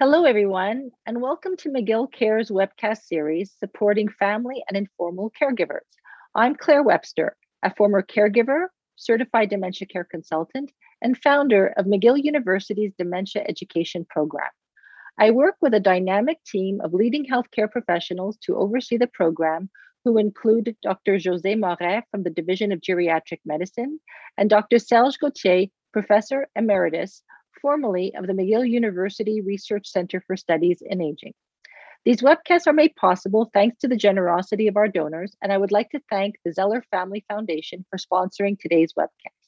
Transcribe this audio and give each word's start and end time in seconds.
Hello, 0.00 0.24
everyone, 0.24 0.92
and 1.04 1.20
welcome 1.20 1.58
to 1.58 1.68
McGill 1.68 2.10
Cares 2.10 2.48
webcast 2.48 3.02
series 3.02 3.52
supporting 3.60 4.08
family 4.08 4.64
and 4.66 4.74
informal 4.74 5.30
caregivers. 5.38 5.84
I'm 6.34 6.54
Claire 6.54 6.82
Webster, 6.82 7.36
a 7.62 7.74
former 7.74 8.00
caregiver, 8.00 8.68
certified 8.96 9.50
dementia 9.50 9.86
care 9.86 10.08
consultant, 10.10 10.72
and 11.02 11.22
founder 11.22 11.74
of 11.76 11.84
McGill 11.84 12.18
University's 12.18 12.94
Dementia 12.96 13.44
Education 13.46 14.06
Program. 14.08 14.48
I 15.18 15.32
work 15.32 15.56
with 15.60 15.74
a 15.74 15.80
dynamic 15.80 16.42
team 16.44 16.80
of 16.80 16.94
leading 16.94 17.26
healthcare 17.26 17.70
professionals 17.70 18.38
to 18.44 18.56
oversee 18.56 18.96
the 18.96 19.06
program, 19.06 19.68
who 20.06 20.16
include 20.16 20.74
Dr. 20.82 21.16
José 21.16 21.60
Morais 21.60 22.04
from 22.10 22.22
the 22.22 22.30
Division 22.30 22.72
of 22.72 22.80
Geriatric 22.80 23.40
Medicine 23.44 24.00
and 24.38 24.48
Dr. 24.48 24.78
Serge 24.78 25.18
Gauthier, 25.18 25.66
Professor 25.92 26.48
Emeritus 26.56 27.22
formerly 27.60 28.14
of 28.14 28.26
the 28.26 28.32
McGill 28.32 28.68
University 28.68 29.40
Research 29.40 29.88
Center 29.88 30.22
for 30.26 30.36
Studies 30.36 30.82
in 30.84 31.00
Aging. 31.00 31.34
These 32.04 32.22
webcasts 32.22 32.66
are 32.66 32.72
made 32.72 32.96
possible 32.96 33.50
thanks 33.52 33.76
to 33.78 33.88
the 33.88 33.96
generosity 33.96 34.68
of 34.68 34.76
our 34.76 34.88
donors, 34.88 35.36
and 35.42 35.52
I 35.52 35.58
would 35.58 35.72
like 35.72 35.90
to 35.90 36.00
thank 36.08 36.36
the 36.44 36.52
Zeller 36.52 36.82
Family 36.90 37.24
Foundation 37.28 37.84
for 37.90 37.98
sponsoring 37.98 38.58
today's 38.58 38.94
webcast. 38.94 39.40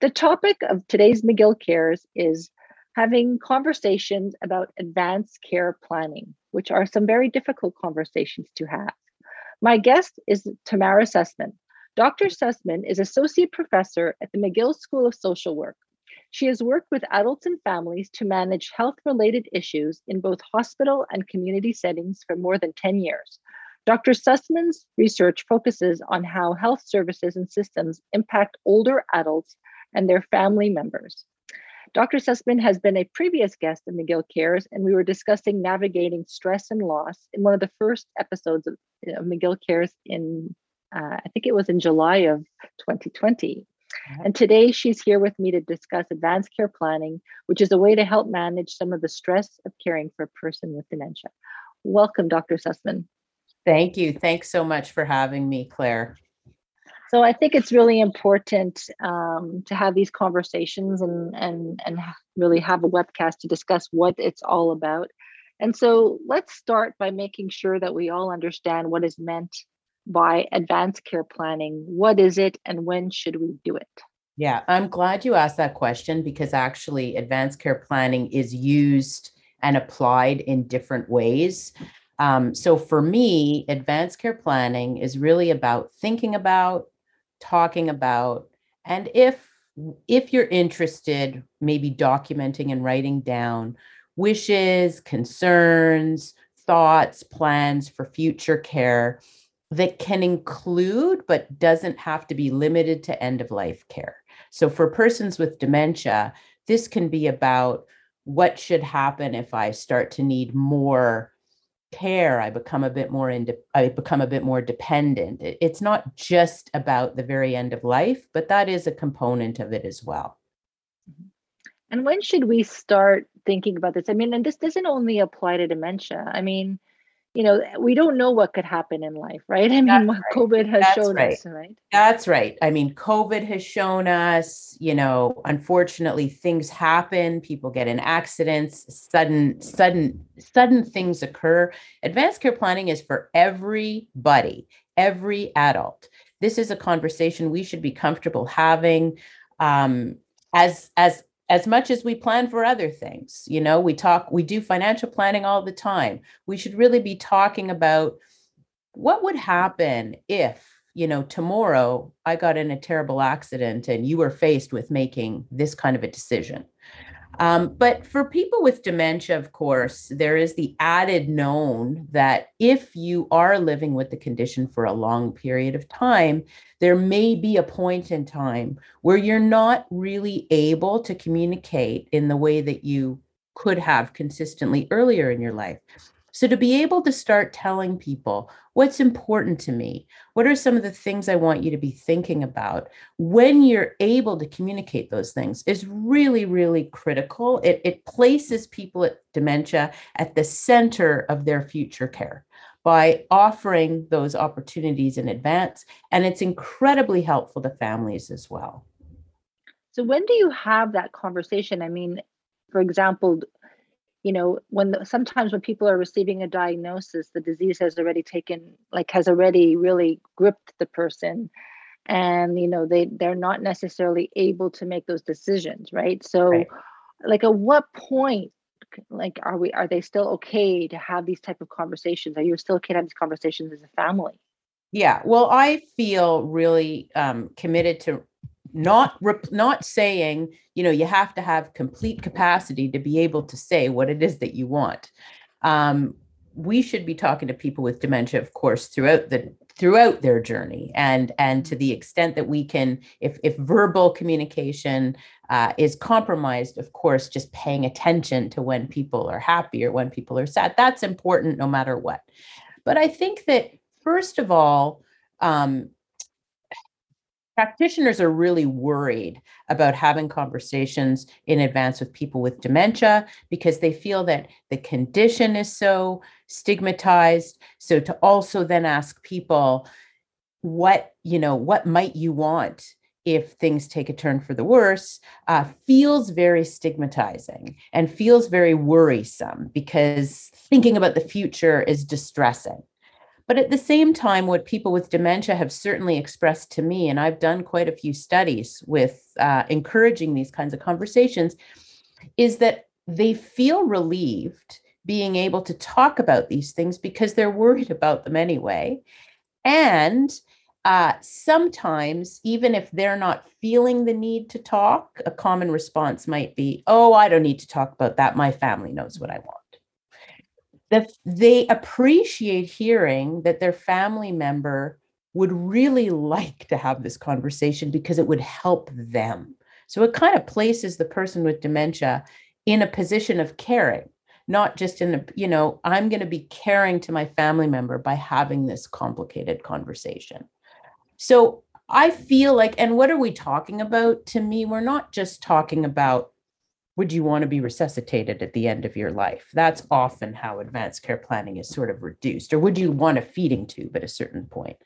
The 0.00 0.10
topic 0.10 0.56
of 0.68 0.86
today's 0.88 1.22
McGill 1.22 1.58
Cares 1.58 2.04
is 2.16 2.50
having 2.96 3.38
conversations 3.38 4.34
about 4.42 4.72
advanced 4.78 5.38
care 5.48 5.78
planning, 5.84 6.34
which 6.50 6.70
are 6.70 6.86
some 6.86 7.06
very 7.06 7.28
difficult 7.28 7.74
conversations 7.80 8.48
to 8.56 8.66
have. 8.66 8.92
My 9.60 9.78
guest 9.78 10.18
is 10.26 10.48
Tamara 10.64 11.04
Sussman. 11.04 11.52
Dr. 11.96 12.26
Sussman 12.26 12.82
is 12.84 12.98
Associate 12.98 13.50
Professor 13.50 14.16
at 14.20 14.30
the 14.32 14.38
McGill 14.38 14.74
School 14.74 15.06
of 15.06 15.14
Social 15.14 15.54
Work, 15.54 15.76
she 16.34 16.46
has 16.46 16.60
worked 16.60 16.88
with 16.90 17.04
adults 17.12 17.46
and 17.46 17.62
families 17.62 18.10
to 18.10 18.24
manage 18.24 18.72
health 18.76 18.96
related 19.06 19.48
issues 19.52 20.02
in 20.08 20.20
both 20.20 20.40
hospital 20.52 21.06
and 21.12 21.28
community 21.28 21.72
settings 21.72 22.24
for 22.26 22.34
more 22.34 22.58
than 22.58 22.72
10 22.72 22.98
years. 22.98 23.38
Dr. 23.86 24.10
Sussman's 24.10 24.84
research 24.98 25.44
focuses 25.48 26.02
on 26.08 26.24
how 26.24 26.54
health 26.54 26.82
services 26.84 27.36
and 27.36 27.48
systems 27.52 28.00
impact 28.12 28.56
older 28.64 29.04
adults 29.12 29.54
and 29.94 30.10
their 30.10 30.22
family 30.22 30.70
members. 30.70 31.24
Dr. 31.92 32.16
Sussman 32.16 32.60
has 32.60 32.80
been 32.80 32.96
a 32.96 33.08
previous 33.14 33.54
guest 33.54 33.84
in 33.86 33.96
McGill 33.96 34.24
Cares, 34.34 34.66
and 34.72 34.82
we 34.82 34.92
were 34.92 35.04
discussing 35.04 35.62
navigating 35.62 36.24
stress 36.26 36.68
and 36.68 36.82
loss 36.82 37.28
in 37.32 37.44
one 37.44 37.54
of 37.54 37.60
the 37.60 37.70
first 37.78 38.08
episodes 38.18 38.66
of, 38.66 38.74
of 39.06 39.24
McGill 39.24 39.56
Cares 39.64 39.92
in, 40.04 40.52
uh, 40.92 41.18
I 41.24 41.28
think 41.32 41.46
it 41.46 41.54
was 41.54 41.68
in 41.68 41.78
July 41.78 42.16
of 42.26 42.40
2020. 42.80 43.68
And 44.24 44.34
today 44.34 44.72
she's 44.72 45.02
here 45.02 45.18
with 45.18 45.38
me 45.38 45.50
to 45.52 45.60
discuss 45.60 46.06
advanced 46.10 46.50
care 46.56 46.68
planning, 46.68 47.20
which 47.46 47.60
is 47.60 47.72
a 47.72 47.78
way 47.78 47.94
to 47.94 48.04
help 48.04 48.28
manage 48.28 48.74
some 48.76 48.92
of 48.92 49.00
the 49.00 49.08
stress 49.08 49.48
of 49.66 49.72
caring 49.82 50.10
for 50.16 50.24
a 50.24 50.28
person 50.28 50.72
with 50.74 50.88
dementia. 50.90 51.30
Welcome, 51.82 52.28
Dr. 52.28 52.56
Sussman. 52.56 53.04
Thank 53.64 53.96
you. 53.96 54.12
Thanks 54.12 54.50
so 54.50 54.64
much 54.64 54.92
for 54.92 55.04
having 55.04 55.48
me, 55.48 55.66
Claire. 55.66 56.16
So 57.10 57.22
I 57.22 57.32
think 57.32 57.54
it's 57.54 57.72
really 57.72 58.00
important 58.00 58.82
um, 59.02 59.62
to 59.66 59.74
have 59.74 59.94
these 59.94 60.10
conversations 60.10 61.00
and 61.00 61.34
and 61.36 61.80
and 61.86 61.98
really 62.36 62.60
have 62.60 62.82
a 62.82 62.88
webcast 62.88 63.38
to 63.40 63.48
discuss 63.48 63.88
what 63.92 64.14
it's 64.18 64.42
all 64.42 64.72
about. 64.72 65.08
And 65.60 65.76
so 65.76 66.18
let's 66.26 66.54
start 66.54 66.94
by 66.98 67.10
making 67.10 67.50
sure 67.50 67.78
that 67.78 67.94
we 67.94 68.10
all 68.10 68.32
understand 68.32 68.90
what 68.90 69.04
is 69.04 69.16
meant 69.18 69.56
by 70.06 70.46
advanced 70.52 71.04
care 71.04 71.24
planning? 71.24 71.84
What 71.86 72.20
is 72.20 72.38
it 72.38 72.58
and 72.64 72.84
when 72.84 73.10
should 73.10 73.36
we 73.36 73.54
do 73.64 73.76
it? 73.76 73.88
Yeah, 74.36 74.62
I'm 74.66 74.88
glad 74.88 75.24
you 75.24 75.34
asked 75.34 75.58
that 75.58 75.74
question 75.74 76.22
because 76.22 76.52
actually, 76.52 77.16
advanced 77.16 77.60
care 77.60 77.84
planning 77.86 78.32
is 78.32 78.54
used 78.54 79.30
and 79.62 79.76
applied 79.76 80.40
in 80.40 80.66
different 80.66 81.08
ways. 81.08 81.72
Um, 82.18 82.54
so, 82.54 82.76
for 82.76 83.00
me, 83.00 83.64
advanced 83.68 84.18
care 84.18 84.34
planning 84.34 84.98
is 84.98 85.18
really 85.18 85.50
about 85.50 85.92
thinking 85.92 86.34
about, 86.34 86.86
talking 87.40 87.88
about, 87.88 88.48
and 88.84 89.08
if 89.14 89.48
if 90.06 90.32
you're 90.32 90.46
interested, 90.46 91.42
maybe 91.60 91.90
documenting 91.90 92.70
and 92.70 92.84
writing 92.84 93.20
down 93.20 93.76
wishes, 94.16 95.00
concerns, 95.00 96.34
thoughts, 96.66 97.22
plans 97.22 97.88
for 97.88 98.04
future 98.04 98.58
care 98.58 99.20
that 99.76 99.98
can 99.98 100.22
include 100.22 101.22
but 101.26 101.58
doesn't 101.58 101.98
have 101.98 102.26
to 102.28 102.34
be 102.34 102.50
limited 102.50 103.02
to 103.04 103.22
end 103.22 103.40
of 103.40 103.50
life 103.50 103.86
care. 103.88 104.16
So 104.50 104.68
for 104.68 104.88
persons 104.88 105.38
with 105.38 105.58
dementia, 105.58 106.32
this 106.66 106.88
can 106.88 107.08
be 107.08 107.26
about 107.26 107.86
what 108.24 108.58
should 108.58 108.82
happen 108.82 109.34
if 109.34 109.52
I 109.52 109.70
start 109.70 110.10
to 110.12 110.22
need 110.22 110.54
more 110.54 111.34
care 111.94 112.40
i 112.40 112.50
become 112.50 112.82
a 112.82 112.90
bit 112.90 113.12
more 113.12 113.30
into 113.30 113.56
i 113.72 113.88
become 113.88 114.20
a 114.20 114.26
bit 114.26 114.42
more 114.42 114.60
dependent 114.60 115.38
it's 115.40 115.80
not 115.80 116.16
just 116.16 116.68
about 116.74 117.14
the 117.14 117.22
very 117.22 117.54
end 117.54 117.72
of 117.72 117.84
life 117.84 118.26
but 118.32 118.48
that 118.48 118.68
is 118.68 118.88
a 118.88 118.92
component 118.92 119.60
of 119.60 119.72
it 119.72 119.84
as 119.84 120.02
well 120.02 120.36
mm-hmm. 121.08 121.28
and 121.92 122.04
when 122.04 122.20
should 122.20 122.44
we 122.44 122.64
start 122.64 123.28
thinking 123.46 123.76
about 123.76 123.94
this 123.94 124.08
i 124.08 124.12
mean 124.12 124.34
and 124.34 124.44
this 124.44 124.56
doesn't 124.56 124.86
only 124.86 125.20
apply 125.20 125.56
to 125.56 125.68
dementia 125.68 126.28
i 126.34 126.40
mean 126.40 126.80
you 127.34 127.42
know 127.42 127.60
we 127.78 127.94
don't 127.94 128.16
know 128.16 128.30
what 128.30 128.52
could 128.52 128.64
happen 128.64 129.02
in 129.02 129.14
life 129.14 129.42
right? 129.48 129.70
I 129.72 129.80
mean 129.80 129.86
That's 129.86 130.06
what 130.06 130.16
right. 130.18 130.34
covid 130.34 130.68
has 130.68 130.82
That's 130.82 130.94
shown 130.94 131.14
right. 131.16 131.32
us 131.32 131.46
right? 131.46 131.76
That's 131.92 132.28
right. 132.28 132.56
I 132.62 132.70
mean 132.70 132.94
covid 132.94 133.44
has 133.46 133.62
shown 133.64 134.06
us 134.08 134.76
you 134.80 134.94
know 134.94 135.40
unfortunately 135.44 136.28
things 136.28 136.70
happen 136.70 137.40
people 137.40 137.70
get 137.70 137.88
in 137.88 138.00
accidents 138.00 138.86
sudden 139.10 139.60
sudden 139.60 140.24
sudden 140.38 140.84
things 140.84 141.22
occur. 141.22 141.72
Advanced 142.02 142.40
care 142.40 142.52
planning 142.52 142.88
is 142.88 143.02
for 143.02 143.30
everybody 143.34 144.66
every 144.96 145.54
adult. 145.56 146.08
This 146.40 146.58
is 146.58 146.70
a 146.70 146.76
conversation 146.76 147.50
we 147.50 147.62
should 147.62 147.82
be 147.82 147.90
comfortable 147.90 148.46
having 148.46 149.18
um, 149.60 150.16
as 150.54 150.90
as 150.96 151.22
as 151.48 151.66
much 151.66 151.90
as 151.90 152.04
we 152.04 152.14
plan 152.14 152.48
for 152.48 152.64
other 152.64 152.90
things 152.90 153.44
you 153.46 153.60
know 153.60 153.80
we 153.80 153.94
talk 153.94 154.30
we 154.30 154.42
do 154.42 154.60
financial 154.60 155.08
planning 155.08 155.44
all 155.44 155.62
the 155.62 155.72
time. 155.72 156.20
We 156.46 156.56
should 156.56 156.74
really 156.74 157.00
be 157.00 157.16
talking 157.16 157.70
about 157.70 158.16
what 158.92 159.22
would 159.22 159.36
happen 159.36 160.16
if 160.28 160.64
you 160.94 161.08
know 161.08 161.22
tomorrow 161.24 162.12
i 162.24 162.36
got 162.36 162.56
in 162.56 162.70
a 162.70 162.78
terrible 162.78 163.20
accident 163.20 163.88
and 163.88 164.06
you 164.06 164.16
were 164.16 164.30
faced 164.30 164.72
with 164.72 164.90
making 164.90 165.44
this 165.50 165.74
kind 165.74 165.96
of 165.96 166.04
a 166.04 166.10
decision 166.10 166.64
um, 167.38 167.74
but 167.76 168.06
for 168.06 168.24
people 168.24 168.62
with 168.62 168.82
dementia, 168.82 169.38
of 169.38 169.52
course, 169.52 170.10
there 170.14 170.36
is 170.36 170.54
the 170.54 170.76
added 170.80 171.28
known 171.28 172.08
that 172.12 172.48
if 172.58 172.94
you 172.94 173.28
are 173.30 173.58
living 173.58 173.94
with 173.94 174.10
the 174.10 174.16
condition 174.16 174.66
for 174.66 174.84
a 174.84 174.92
long 174.92 175.32
period 175.32 175.74
of 175.74 175.88
time, 175.88 176.44
there 176.80 176.96
may 176.96 177.34
be 177.34 177.56
a 177.56 177.62
point 177.62 178.10
in 178.10 178.24
time 178.24 178.78
where 179.02 179.16
you're 179.16 179.40
not 179.40 179.86
really 179.90 180.46
able 180.50 181.00
to 181.00 181.14
communicate 181.14 182.08
in 182.12 182.28
the 182.28 182.36
way 182.36 182.60
that 182.60 182.84
you 182.84 183.20
could 183.54 183.78
have 183.78 184.12
consistently 184.12 184.88
earlier 184.90 185.30
in 185.30 185.40
your 185.40 185.52
life. 185.52 185.78
So, 186.34 186.48
to 186.48 186.56
be 186.56 186.82
able 186.82 187.00
to 187.02 187.12
start 187.12 187.52
telling 187.52 187.96
people 187.96 188.50
what's 188.72 188.98
important 188.98 189.60
to 189.60 189.72
me, 189.72 190.08
what 190.32 190.48
are 190.48 190.56
some 190.56 190.76
of 190.76 190.82
the 190.82 190.90
things 190.90 191.28
I 191.28 191.36
want 191.36 191.62
you 191.62 191.70
to 191.70 191.76
be 191.76 191.92
thinking 191.92 192.42
about 192.42 192.88
when 193.18 193.62
you're 193.62 193.92
able 194.00 194.36
to 194.38 194.48
communicate 194.48 195.12
those 195.12 195.30
things 195.30 195.62
is 195.64 195.86
really, 195.86 196.44
really 196.44 196.86
critical. 196.92 197.60
It, 197.60 197.80
it 197.84 198.04
places 198.04 198.66
people 198.66 199.02
with 199.02 199.12
dementia 199.32 199.92
at 200.16 200.34
the 200.34 200.42
center 200.42 201.20
of 201.28 201.44
their 201.44 201.62
future 201.62 202.08
care 202.08 202.44
by 202.82 203.26
offering 203.30 204.08
those 204.10 204.34
opportunities 204.34 205.18
in 205.18 205.28
advance. 205.28 205.86
And 206.10 206.26
it's 206.26 206.42
incredibly 206.42 207.22
helpful 207.22 207.62
to 207.62 207.70
families 207.70 208.32
as 208.32 208.50
well. 208.50 208.84
So, 209.92 210.02
when 210.02 210.26
do 210.26 210.32
you 210.32 210.50
have 210.50 210.94
that 210.94 211.12
conversation? 211.12 211.80
I 211.80 211.90
mean, 211.90 212.20
for 212.72 212.80
example, 212.80 213.38
you 214.24 214.32
know 214.32 214.58
when 214.70 214.90
the, 214.90 215.04
sometimes 215.04 215.52
when 215.52 215.60
people 215.60 215.88
are 215.88 215.98
receiving 215.98 216.42
a 216.42 216.48
diagnosis 216.48 217.28
the 217.32 217.40
disease 217.40 217.78
has 217.78 217.96
already 217.98 218.22
taken 218.22 218.72
like 218.90 219.10
has 219.12 219.28
already 219.28 219.76
really 219.76 220.20
gripped 220.34 220.72
the 220.80 220.86
person. 220.86 221.50
And 222.06 222.58
you 222.58 222.68
know 222.68 222.86
they 222.86 223.08
they're 223.10 223.34
not 223.34 223.62
necessarily 223.62 224.30
able 224.34 224.70
to 224.72 224.84
make 224.84 225.06
those 225.06 225.22
decisions 225.22 225.90
right? 225.92 226.24
So 226.24 226.48
right. 226.48 226.66
like 227.24 227.44
at 227.44 227.54
what 227.54 227.84
point 227.94 228.50
like 229.10 229.38
are 229.42 229.56
we 229.56 229.72
are 229.72 229.86
they 229.86 230.00
still 230.00 230.28
okay 230.30 230.88
to 230.88 230.98
have 230.98 231.26
these 231.26 231.40
type 231.40 231.60
of 231.60 231.68
conversations? 231.68 232.36
Are 232.36 232.42
you 232.42 232.56
still 232.56 232.76
okay 232.76 232.94
to 232.94 232.98
have 232.98 233.06
these 233.06 233.14
conversations 233.14 233.72
as 233.72 233.80
a 233.82 233.88
family? 234.02 234.34
Yeah. 234.92 235.20
Well 235.24 235.48
i 235.50 235.82
feel 235.96 236.42
really 236.44 237.10
um, 237.14 237.50
committed 237.56 238.00
to 238.00 238.22
not 238.74 239.14
rep- 239.20 239.52
not 239.52 239.84
saying 239.84 240.52
you 240.74 240.82
know 240.82 240.90
you 240.90 241.06
have 241.06 241.34
to 241.34 241.40
have 241.40 241.72
complete 241.74 242.20
capacity 242.22 242.90
to 242.90 242.98
be 242.98 243.20
able 243.20 243.44
to 243.44 243.56
say 243.56 243.88
what 243.88 244.10
it 244.10 244.22
is 244.22 244.38
that 244.38 244.54
you 244.54 244.66
want. 244.66 245.10
Um, 245.62 246.14
we 246.54 246.82
should 246.82 247.06
be 247.06 247.14
talking 247.14 247.48
to 247.48 247.54
people 247.54 247.82
with 247.82 248.00
dementia 248.00 248.40
of 248.40 248.52
course 248.52 248.88
throughout 248.88 249.30
the 249.30 249.52
throughout 249.76 250.22
their 250.22 250.40
journey 250.40 250.92
and 250.94 251.32
and 251.38 251.66
to 251.66 251.74
the 251.74 251.90
extent 251.90 252.36
that 252.36 252.46
we 252.46 252.64
can 252.64 252.98
if 253.20 253.38
if 253.42 253.56
verbal 253.56 254.10
communication 254.10 255.16
uh, 255.50 255.72
is 255.78 255.96
compromised 255.96 256.78
of 256.78 256.92
course 256.92 257.28
just 257.28 257.52
paying 257.52 257.84
attention 257.84 258.48
to 258.50 258.62
when 258.62 258.86
people 258.86 259.28
are 259.28 259.40
happy 259.40 259.84
or 259.84 259.90
when 259.90 260.10
people 260.10 260.38
are 260.38 260.46
sad 260.46 260.74
that's 260.76 261.02
important 261.02 261.58
no 261.58 261.66
matter 261.66 261.98
what. 261.98 262.22
But 262.84 262.96
i 262.98 263.08
think 263.08 263.44
that 263.46 263.72
first 264.02 264.38
of 264.38 264.50
all 264.50 265.02
um, 265.40 265.90
practitioners 267.54 268.20
are 268.20 268.30
really 268.30 268.66
worried 268.66 269.40
about 269.68 269.94
having 269.94 270.28
conversations 270.28 271.26
in 271.46 271.60
advance 271.60 272.00
with 272.00 272.12
people 272.12 272.40
with 272.40 272.60
dementia 272.60 273.26
because 273.50 273.78
they 273.78 273.92
feel 273.92 274.24
that 274.24 274.48
the 274.70 274.76
condition 274.76 275.56
is 275.56 275.76
so 275.76 276.22
stigmatized. 276.46 277.58
So 277.78 278.00
to 278.00 278.14
also 278.14 278.64
then 278.64 278.84
ask 278.84 279.22
people 279.22 279.88
what 280.62 281.12
you 281.22 281.38
know 281.38 281.54
what 281.54 281.84
might 281.84 282.16
you 282.16 282.32
want 282.32 282.94
if 283.26 283.52
things 283.52 283.86
take 283.86 284.08
a 284.08 284.14
turn 284.14 284.40
for 284.40 284.54
the 284.54 284.64
worse 284.64 285.20
uh, 285.46 285.64
feels 285.86 286.30
very 286.30 286.64
stigmatizing 286.64 287.76
and 287.92 288.10
feels 288.10 288.48
very 288.48 288.72
worrisome 288.72 289.70
because 289.74 290.50
thinking 290.54 290.96
about 290.96 291.14
the 291.14 291.20
future 291.20 291.82
is 291.82 292.04
distressing 292.04 292.82
but 293.46 293.58
at 293.58 293.70
the 293.70 293.78
same 293.78 294.14
time, 294.14 294.46
what 294.46 294.64
people 294.64 294.90
with 294.92 295.10
dementia 295.10 295.54
have 295.54 295.70
certainly 295.70 296.16
expressed 296.16 296.72
to 296.72 296.82
me, 296.82 297.08
and 297.08 297.20
I've 297.20 297.40
done 297.40 297.62
quite 297.62 297.88
a 297.88 297.96
few 297.96 298.14
studies 298.14 298.82
with 298.86 299.20
uh, 299.38 299.64
encouraging 299.68 300.34
these 300.34 300.50
kinds 300.50 300.72
of 300.72 300.80
conversations, 300.80 301.54
is 302.36 302.58
that 302.58 302.86
they 303.06 303.34
feel 303.34 303.84
relieved 303.84 304.80
being 305.04 305.36
able 305.36 305.60
to 305.60 305.74
talk 305.74 306.18
about 306.18 306.48
these 306.48 306.72
things 306.72 306.96
because 306.96 307.34
they're 307.34 307.50
worried 307.50 307.90
about 307.90 308.24
them 308.24 308.36
anyway. 308.36 309.00
And 309.62 310.32
uh, 310.86 311.14
sometimes, 311.20 312.40
even 312.44 312.74
if 312.74 312.90
they're 312.90 313.16
not 313.16 313.44
feeling 313.60 314.04
the 314.04 314.14
need 314.14 314.48
to 314.50 314.58
talk, 314.58 315.20
a 315.26 315.30
common 315.30 315.70
response 315.70 316.26
might 316.26 316.56
be, 316.56 316.82
Oh, 316.86 317.12
I 317.12 317.28
don't 317.28 317.42
need 317.42 317.58
to 317.60 317.68
talk 317.68 317.92
about 317.92 318.16
that. 318.16 318.36
My 318.36 318.50
family 318.50 318.92
knows 318.92 319.20
what 319.20 319.30
I 319.30 319.38
want 319.38 319.63
that 320.90 321.10
they 321.24 321.66
appreciate 321.68 322.66
hearing 322.66 323.42
that 323.42 323.60
their 323.60 323.72
family 323.72 324.32
member 324.32 324.98
would 325.32 325.52
really 325.52 326.10
like 326.10 326.68
to 326.68 326.76
have 326.76 327.02
this 327.02 327.16
conversation 327.16 327.90
because 327.90 328.18
it 328.18 328.26
would 328.26 328.40
help 328.40 328.90
them. 328.92 329.54
So 329.86 330.02
it 330.02 330.14
kind 330.14 330.36
of 330.36 330.46
places 330.46 330.96
the 330.96 331.04
person 331.04 331.44
with 331.44 331.60
dementia 331.60 332.24
in 332.66 332.82
a 332.82 332.86
position 332.86 333.40
of 333.40 333.56
caring, 333.58 334.08
not 334.48 334.76
just 334.76 335.02
in 335.02 335.14
a, 335.14 335.24
you 335.34 335.46
know, 335.46 335.80
I'm 335.84 336.08
going 336.08 336.20
to 336.20 336.26
be 336.26 336.46
caring 336.50 337.00
to 337.00 337.12
my 337.12 337.26
family 337.26 337.66
member 337.66 337.98
by 337.98 338.14
having 338.14 338.66
this 338.66 338.86
complicated 338.86 339.62
conversation. 339.62 340.48
So 341.16 341.64
I 341.88 342.10
feel 342.10 342.54
like, 342.54 342.74
and 342.78 342.96
what 342.96 343.10
are 343.10 343.18
we 343.18 343.32
talking 343.32 343.80
about? 343.80 344.24
To 344.26 344.40
me, 344.40 344.64
we're 344.64 344.80
not 344.80 345.12
just 345.12 345.42
talking 345.42 345.84
about 345.84 346.32
would 346.96 347.12
you 347.12 347.24
want 347.24 347.42
to 347.42 347.48
be 347.48 347.60
resuscitated 347.60 348.42
at 348.42 348.52
the 348.52 348.68
end 348.68 348.84
of 348.84 348.96
your 348.96 349.10
life? 349.10 349.48
That's 349.52 349.86
often 349.90 350.32
how 350.32 350.60
advanced 350.60 351.02
care 351.02 351.16
planning 351.16 351.56
is 351.56 351.68
sort 351.68 351.90
of 351.90 352.02
reduced. 352.02 352.52
Or 352.52 352.58
would 352.60 352.78
you 352.78 352.92
want 352.92 353.18
a 353.18 353.22
feeding 353.22 353.66
tube 353.66 353.96
at 353.96 354.04
a 354.04 354.08
certain 354.08 354.46
point? 354.46 354.76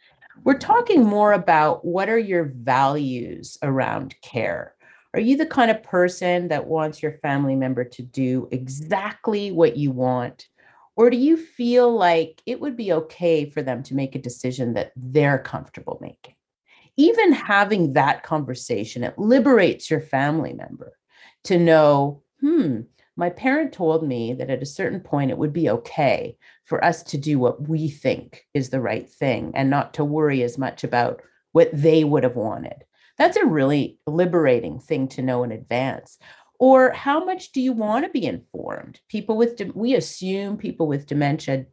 We're 0.45 0.59
talking 0.59 1.05
more 1.05 1.33
about 1.33 1.85
what 1.85 2.09
are 2.09 2.19
your 2.19 2.53
values 2.55 3.59
around 3.63 4.15
care? 4.23 4.75
Are 5.13 5.21
you 5.21 5.37
the 5.37 5.47
kind 5.47 5.71
of 5.71 5.83
person 5.83 6.49
that 6.49 6.67
wants 6.67 7.03
your 7.03 7.13
family 7.13 7.57
member 7.57 7.85
to 7.85 8.03
do 8.03 8.49
exactly 8.53 9.51
what 9.51 9.77
you 9.77 9.91
want? 9.91 10.49
Or 10.97 11.11
do 11.11 11.17
you 11.17 11.37
feel 11.37 11.93
like 11.93 12.43
it 12.47 12.61
would 12.61 12.77
be 12.77 12.93
okay 12.93 13.49
for 13.49 13.63
them 13.63 13.83
to 13.85 13.95
make 13.95 14.15
a 14.15 14.21
decision 14.21 14.75
that 14.75 14.93
they're 14.97 15.39
comfortable 15.39 15.99
making? 16.01 16.35
Even 16.97 17.33
having 17.33 17.93
that 17.93 18.23
conversation, 18.23 19.05
it 19.05 19.19
liberates 19.19 19.91
your 19.91 20.01
family 20.01 20.53
member 20.53 20.98
to 21.45 21.59
know, 21.59 22.23
hmm, 22.41 22.81
my 23.17 23.31
parent 23.31 23.73
told 23.73 24.07
me 24.07 24.33
that 24.35 24.51
at 24.51 24.63
a 24.63 24.67
certain 24.67 25.01
point 25.01 25.31
it 25.31 25.39
would 25.39 25.53
be 25.53 25.71
okay 25.71 26.37
for 26.65 26.85
us 26.85 27.03
to 27.03 27.19
do 27.19 27.39
what 27.39 27.69
we 27.69 27.89
think 27.89 28.47
is 28.55 28.71
the 28.71 28.81
right 28.81 29.11
thing 29.11 29.53
and 29.55 29.69
not 29.69 29.95
to 29.95 30.05
worry 30.05 30.43
as 30.43 30.57
much 30.57 30.85
about 30.85 31.21
what 31.53 31.71
they 31.73 32.05
would 32.05 32.23
have 32.23 32.37
wanted. 32.37 32.85
That's 33.17 33.37
a 33.37 33.45
really 33.45 33.99
liberating 34.07 34.79
thing 34.79 35.09
to 35.09 35.23
know 35.23 35.43
in 35.43 35.51
advance. 35.51 36.19
Or 36.61 36.93
how 36.93 37.25
much 37.25 37.53
do 37.53 37.61
you 37.61 37.73
want 37.73 38.05
to 38.05 38.11
be 38.11 38.25
informed? 38.25 39.01
People 39.09 39.37
with, 39.37 39.61
we 39.75 39.95
assume 39.95 40.57
people 40.57 40.87
with 40.87 41.07
dementia 41.07 41.67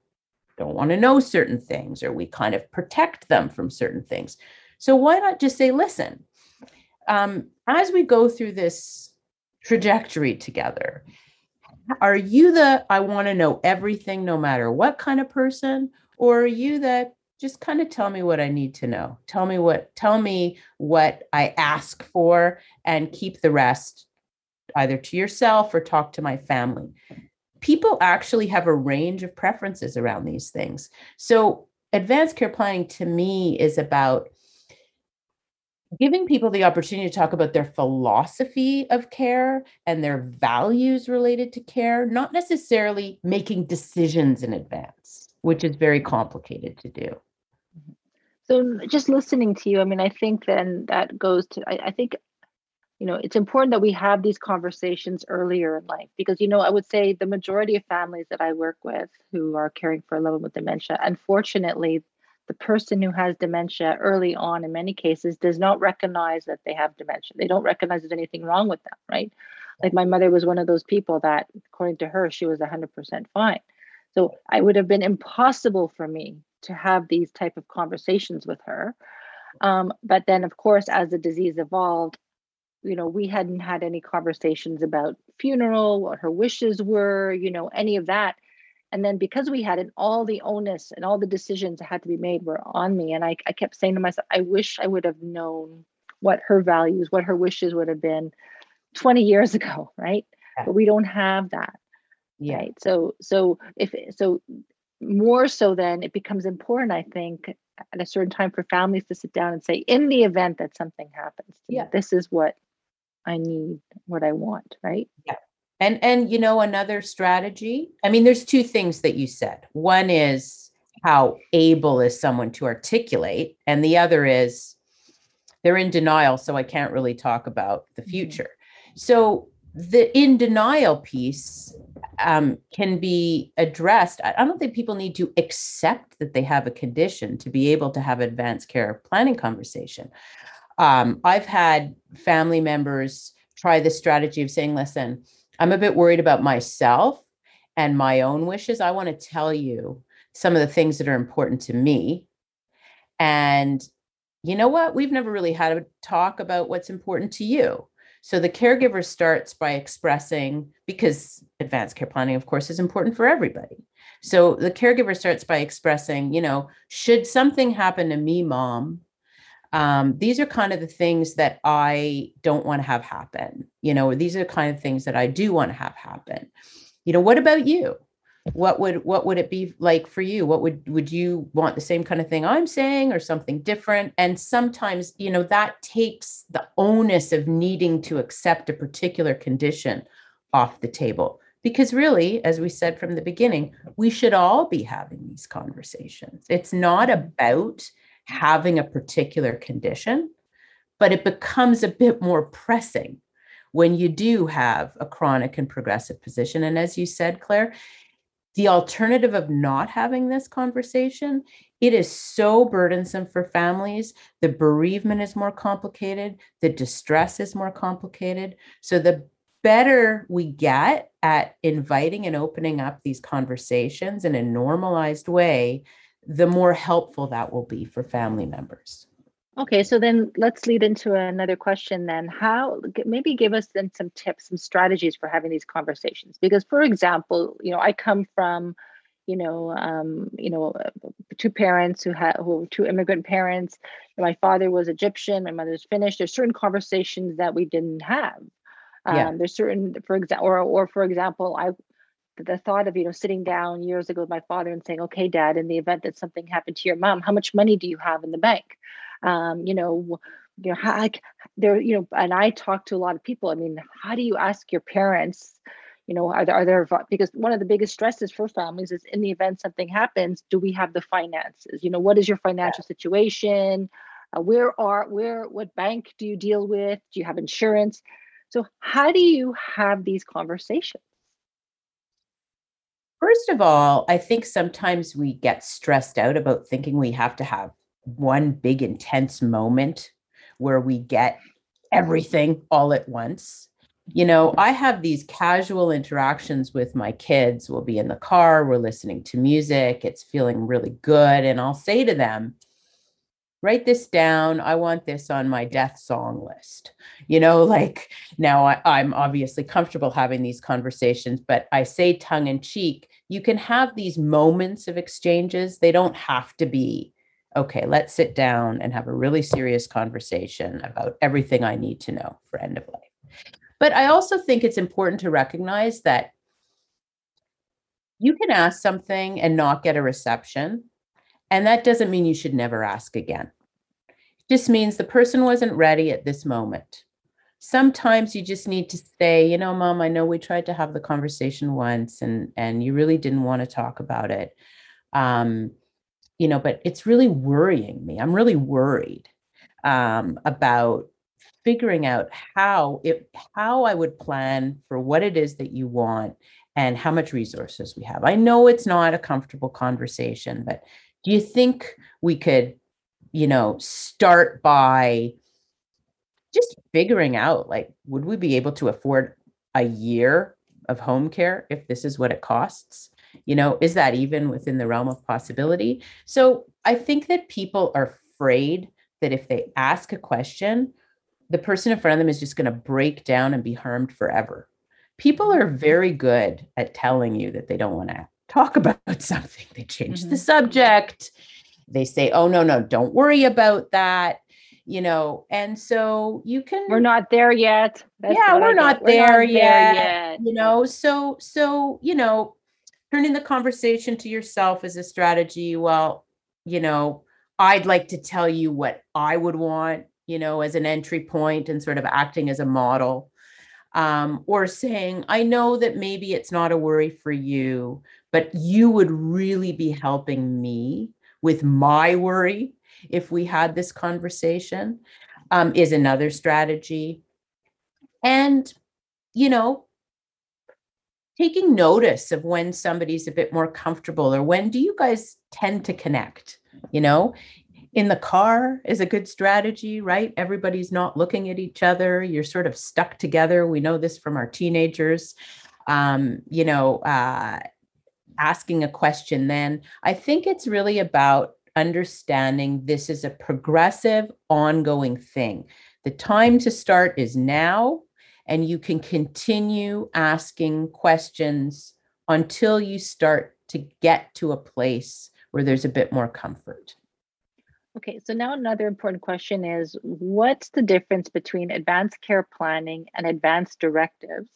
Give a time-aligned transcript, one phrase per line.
[0.57, 4.38] don't want to know certain things, or we kind of protect them from certain things.
[4.77, 6.23] So why not just say, listen,
[7.07, 9.12] um, as we go through this
[9.65, 11.03] trajectory together.
[12.01, 16.41] Are you the I want to know everything no matter what kind of person or
[16.41, 19.17] are you that just kind of tell me what I need to know.
[19.27, 24.06] Tell me what tell me what I ask for and keep the rest
[24.75, 26.94] either to yourself or talk to my family.
[27.59, 30.89] People actually have a range of preferences around these things.
[31.17, 34.29] So advanced care planning to me is about
[36.00, 41.53] giving people the opportunity to talk about their philosophy of care and their values related
[41.53, 47.19] to care, not necessarily making decisions in advance, which is very complicated to do.
[48.47, 51.92] So, just listening to you, I mean, I think then that goes to, I, I
[51.92, 52.15] think,
[53.00, 56.59] you know, it's important that we have these conversations earlier in life because, you know,
[56.59, 60.18] I would say the majority of families that I work with who are caring for
[60.18, 62.03] a loved one with dementia, unfortunately,
[62.47, 66.74] the person who has dementia early on in many cases does not recognize that they
[66.74, 67.36] have dementia.
[67.36, 69.31] They don't recognize there's anything wrong with them right?
[69.83, 73.25] Like my mother was one of those people that according to her she was 100%
[73.34, 73.60] fine.
[74.13, 78.60] So i would have been impossible for me to have these type of conversations with
[78.65, 78.96] her.
[79.62, 82.17] Um, but then of course as the disease evolved
[82.84, 87.67] you know we hadn't had any conversations about funeral what her wishes were you know
[87.69, 88.36] any of that
[88.95, 92.01] and then because we had it, all the onus and all the decisions that had
[92.03, 93.11] to be made were on me.
[93.11, 95.83] And I, I kept saying to myself, I wish I would have known
[96.21, 98.31] what her values, what her wishes would have been
[98.95, 100.25] 20 years ago, right?
[100.57, 100.63] Yeah.
[100.67, 101.73] But we don't have that.
[102.39, 102.55] Yeah.
[102.55, 102.73] Right.
[102.81, 104.41] So so if so
[105.01, 107.53] more so then it becomes important, I think,
[107.91, 110.77] at a certain time for families to sit down and say, in the event that
[110.77, 112.55] something happens, yeah, this is what
[113.25, 115.09] I need, what I want, right?
[115.25, 115.35] Yeah.
[115.79, 117.89] And and you know another strategy.
[118.03, 119.67] I mean, there's two things that you said.
[119.74, 120.72] One is
[121.03, 124.75] how able is someone to articulate, and the other is
[125.63, 128.12] they're in denial, so I can't really talk about the mm-hmm.
[128.12, 128.50] future.
[128.96, 131.75] So the in denial piece
[132.24, 134.22] um, can be addressed.
[134.24, 137.72] I, I don't think people need to accept that they have a condition to be
[137.74, 140.12] able to have advanced care planning conversation.
[140.77, 145.25] Um, I've had family members try the strategy of saying, "Listen."
[145.59, 147.21] I'm a bit worried about myself
[147.77, 148.81] and my own wishes.
[148.81, 150.01] I want to tell you
[150.33, 152.25] some of the things that are important to me.
[153.19, 153.81] And
[154.43, 154.93] you know what?
[154.95, 157.88] We've never really had a talk about what's important to you.
[158.21, 163.27] So the caregiver starts by expressing, because advanced care planning, of course, is important for
[163.27, 163.85] everybody.
[164.24, 169.01] So the caregiver starts by expressing, you know, should something happen to me, mom,
[169.75, 173.67] um, these are kind of the things that I don't want to have happen.
[173.82, 176.50] You know, these are the kind of things that I do want to have happen.
[177.03, 177.98] You know, what about you?
[178.53, 180.46] What would what would it be like for you?
[180.46, 184.13] What would would you want the same kind of thing I'm saying or something different?
[184.17, 190.03] And sometimes, you know, that takes the onus of needing to accept a particular condition
[190.53, 191.41] off the table.
[191.63, 196.46] Because really, as we said from the beginning, we should all be having these conversations.
[196.50, 197.89] It's not about
[198.25, 200.32] having a particular condition,
[201.00, 203.22] but it becomes a bit more pressing
[203.72, 206.63] when you do have a chronic and progressive position.
[206.63, 207.74] And as you said, Claire,
[208.55, 211.44] the alternative of not having this conversation,
[211.82, 214.13] it is so burdensome for families.
[214.41, 218.55] The bereavement is more complicated, the distress is more complicated.
[218.79, 219.27] So the
[219.62, 225.84] better we get at inviting and opening up these conversations in a normalized way,
[226.27, 229.08] the more helpful that will be for family members.
[229.58, 232.27] Okay, so then let's lead into another question then.
[232.27, 236.38] How maybe give us then some tips, some strategies for having these conversations?
[236.41, 238.75] Because for example, you know, I come from,
[239.27, 240.89] you know, um, you know, uh,
[241.38, 243.77] two parents who had who two immigrant parents.
[244.17, 246.17] My father was Egyptian, my mother's Finnish.
[246.17, 248.39] There's certain conversations that we didn't have.
[249.05, 249.32] Um, yeah.
[249.38, 251.70] There's certain, for example, or or for example, I
[252.38, 255.27] the thought of you know sitting down years ago with my father and saying okay
[255.27, 257.98] dad in the event that something happened to your mom how much money do you
[257.98, 258.77] have in the bank?
[259.24, 260.20] Um, you know
[260.62, 261.10] you know how
[261.58, 264.22] there you know and i talk to a lot of people i mean how do
[264.22, 265.60] you ask your parents
[266.08, 269.04] you know are there are there because one of the biggest stresses for families is
[269.12, 271.84] in the event something happens do we have the finances?
[271.84, 272.88] You know what is your financial yeah.
[272.88, 273.89] situation?
[274.36, 277.00] Uh, where are where what bank do you deal with?
[277.13, 278.01] Do you have insurance?
[278.50, 281.04] So how do you have these conversations
[283.25, 287.44] First of all, I think sometimes we get stressed out about thinking we have to
[287.44, 287.72] have
[288.03, 290.12] one big intense moment
[290.60, 291.39] where we get
[291.91, 293.67] everything all at once.
[294.05, 297.67] You know, I have these casual interactions with my kids.
[297.67, 301.46] We'll be in the car, we're listening to music, it's feeling really good.
[301.46, 302.53] And I'll say to them,
[303.63, 304.60] write this down.
[304.60, 306.91] I want this on my death song list.
[307.25, 312.46] You know, like now I, am obviously comfortable having these conversations, but I say tongue
[312.46, 315.79] in cheek, you can have these moments of exchanges.
[315.79, 317.13] They don't have to be,
[317.55, 322.12] okay, let's sit down and have a really serious conversation about everything I need to
[322.12, 323.46] know for end of life.
[323.79, 326.32] But I also think it's important to recognize that
[328.20, 330.86] you can ask something and not get a reception.
[331.51, 333.51] And that doesn't mean you should never ask again.
[334.08, 337.04] It just means the person wasn't ready at this moment
[337.69, 340.93] sometimes you just need to say you know mom i know we tried to have
[340.93, 344.55] the conversation once and and you really didn't want to talk about it.
[345.13, 345.72] Um
[346.38, 348.19] you know but it's really worrying me.
[348.19, 349.27] I'm really worried
[349.84, 351.07] um about
[351.63, 356.36] figuring out how it how i would plan for what it is that you want
[356.75, 358.24] and how much resources we have.
[358.24, 360.84] I know it's not a comfortable conversation but
[361.24, 362.75] do you think we could
[363.31, 365.34] you know start by
[366.55, 369.35] just figuring out like would we be able to afford
[369.75, 370.55] a year
[370.88, 373.12] of home care if this is what it costs?
[373.45, 376.03] You know is that even within the realm of possibility?
[376.25, 378.89] So i think that people are afraid
[379.21, 380.93] that if they ask a question
[381.50, 384.12] the person in front of them is just going to break down and be harmed
[384.12, 384.67] forever.
[385.17, 389.65] People are very good at telling you that they don't want to talk about something.
[389.75, 390.31] They change mm-hmm.
[390.31, 391.31] the subject.
[391.88, 394.38] They say oh no no don't worry about that
[394.86, 398.04] you know and so you can we're not there yet.
[398.20, 402.15] That's yeah we're not, we're there, not yet, there yet you know so so you
[402.15, 402.56] know
[403.12, 405.75] turning the conversation to yourself as a strategy.
[405.75, 406.25] Well
[406.65, 407.24] you know
[407.60, 411.70] i'd like to tell you what i would want you know as an entry point
[411.70, 413.32] and sort of acting as a model
[413.94, 418.01] um, or saying i know that maybe it's not a worry for you
[418.34, 421.12] but you would really be helping me
[421.42, 422.74] with my worry
[423.09, 425.00] if we had this conversation
[425.51, 427.21] um, is another strategy.
[428.24, 428.71] And,
[429.33, 429.85] you know,
[431.38, 435.85] taking notice of when somebody's a bit more comfortable or when do you guys tend
[435.85, 436.59] to connect?
[436.91, 437.33] You know,
[437.93, 440.33] in the car is a good strategy, right?
[440.35, 442.21] Everybody's not looking at each other.
[442.21, 443.65] You're sort of stuck together.
[443.65, 445.33] We know this from our teenagers.
[445.88, 447.59] Um, you know, uh,
[448.38, 449.81] asking a question then.
[450.03, 455.65] I think it's really about understanding this is a progressive, ongoing thing.
[456.03, 458.01] The time to start is now,
[458.48, 461.94] and you can continue asking questions
[462.27, 466.96] until you start to get to a place where there's a bit more comfort.
[467.98, 473.25] Okay, so now another important question is what's the difference between advanced care planning and
[473.25, 474.50] advanced directives?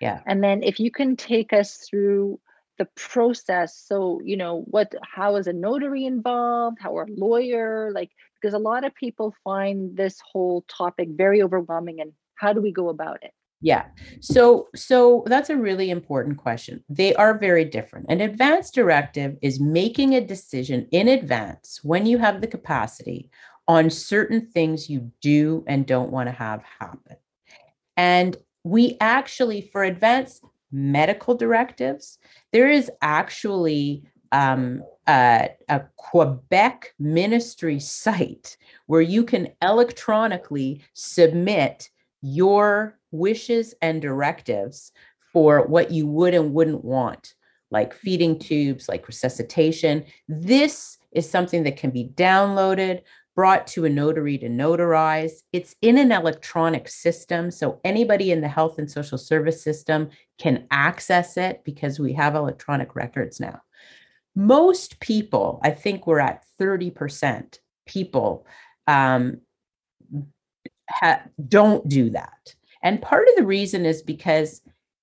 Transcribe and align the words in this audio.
Yeah. 0.00 0.20
And 0.26 0.42
then 0.44 0.62
if 0.62 0.78
you 0.78 0.90
can 0.90 1.16
take 1.16 1.52
us 1.52 1.76
through 1.88 2.38
the 2.78 2.86
process 2.96 3.76
so 3.86 4.20
you 4.24 4.36
know 4.36 4.64
what 4.66 4.94
how 5.02 5.36
is 5.36 5.46
a 5.46 5.52
notary 5.52 6.04
involved 6.04 6.78
how 6.80 6.96
are 6.96 7.04
a 7.04 7.14
lawyer 7.16 7.90
like 7.94 8.10
because 8.40 8.54
a 8.54 8.58
lot 8.58 8.84
of 8.84 8.94
people 8.94 9.34
find 9.44 9.96
this 9.96 10.20
whole 10.32 10.64
topic 10.68 11.08
very 11.12 11.42
overwhelming 11.42 12.00
and 12.00 12.12
how 12.34 12.52
do 12.52 12.60
we 12.60 12.72
go 12.72 12.88
about 12.88 13.18
it 13.22 13.32
yeah. 13.64 13.86
So 14.20 14.68
so 14.74 15.24
that's 15.24 15.48
a 15.48 15.56
really 15.56 15.88
important 15.88 16.36
question. 16.36 16.84
They 16.90 17.14
are 17.14 17.38
very 17.38 17.64
different. 17.64 18.04
An 18.10 18.20
advance 18.20 18.70
directive 18.70 19.38
is 19.40 19.58
making 19.58 20.14
a 20.14 20.20
decision 20.20 20.86
in 20.90 21.08
advance 21.08 21.80
when 21.82 22.04
you 22.04 22.18
have 22.18 22.42
the 22.42 22.46
capacity 22.46 23.30
on 23.66 23.88
certain 23.88 24.50
things 24.50 24.90
you 24.90 25.10
do 25.22 25.64
and 25.66 25.86
don't 25.86 26.10
want 26.10 26.28
to 26.28 26.32
have 26.32 26.62
happen. 26.78 27.16
And 27.96 28.36
we 28.64 28.98
actually 29.00 29.62
for 29.72 29.82
advanced 29.82 30.44
medical 30.74 31.36
directives, 31.36 32.18
there 32.52 32.68
is 32.68 32.90
actually 33.00 34.02
um, 34.32 34.82
a, 35.06 35.50
a 35.68 35.82
Quebec 35.96 36.92
ministry 36.98 37.78
site 37.78 38.56
where 38.86 39.00
you 39.00 39.22
can 39.22 39.48
electronically 39.62 40.82
submit 40.92 41.88
your 42.20 42.98
wishes 43.12 43.74
and 43.80 44.02
directives 44.02 44.90
for 45.32 45.66
what 45.66 45.92
you 45.92 46.08
would 46.08 46.34
and 46.34 46.52
wouldn't 46.52 46.84
want, 46.84 47.34
like 47.70 47.94
feeding 47.94 48.36
tubes, 48.36 48.88
like 48.88 49.06
resuscitation. 49.06 50.04
This 50.28 50.98
is 51.12 51.30
something 51.30 51.62
that 51.62 51.76
can 51.76 51.90
be 51.90 52.10
downloaded, 52.14 53.02
brought 53.34 53.66
to 53.66 53.84
a 53.84 53.90
notary 53.90 54.38
to 54.38 54.48
notarize. 54.48 55.42
It's 55.52 55.74
in 55.82 55.98
an 55.98 56.12
electronic 56.12 56.88
system. 56.88 57.50
So 57.50 57.80
anybody 57.84 58.30
in 58.30 58.40
the 58.40 58.48
health 58.48 58.78
and 58.78 58.90
social 58.90 59.18
service 59.18 59.62
system 59.62 60.10
can 60.38 60.66
access 60.70 61.36
it 61.36 61.62
because 61.64 61.98
we 61.98 62.12
have 62.12 62.34
electronic 62.34 62.94
records 62.94 63.40
now. 63.40 63.60
Most 64.36 65.00
people, 65.00 65.60
I 65.62 65.70
think 65.70 66.06
we're 66.06 66.20
at 66.20 66.44
30% 66.60 67.58
people 67.86 68.46
um, 68.86 69.40
ha- 70.88 71.22
don't 71.48 71.88
do 71.88 72.10
that. 72.10 72.54
And 72.82 73.02
part 73.02 73.28
of 73.28 73.36
the 73.36 73.46
reason 73.46 73.86
is 73.86 74.02
because 74.02 74.60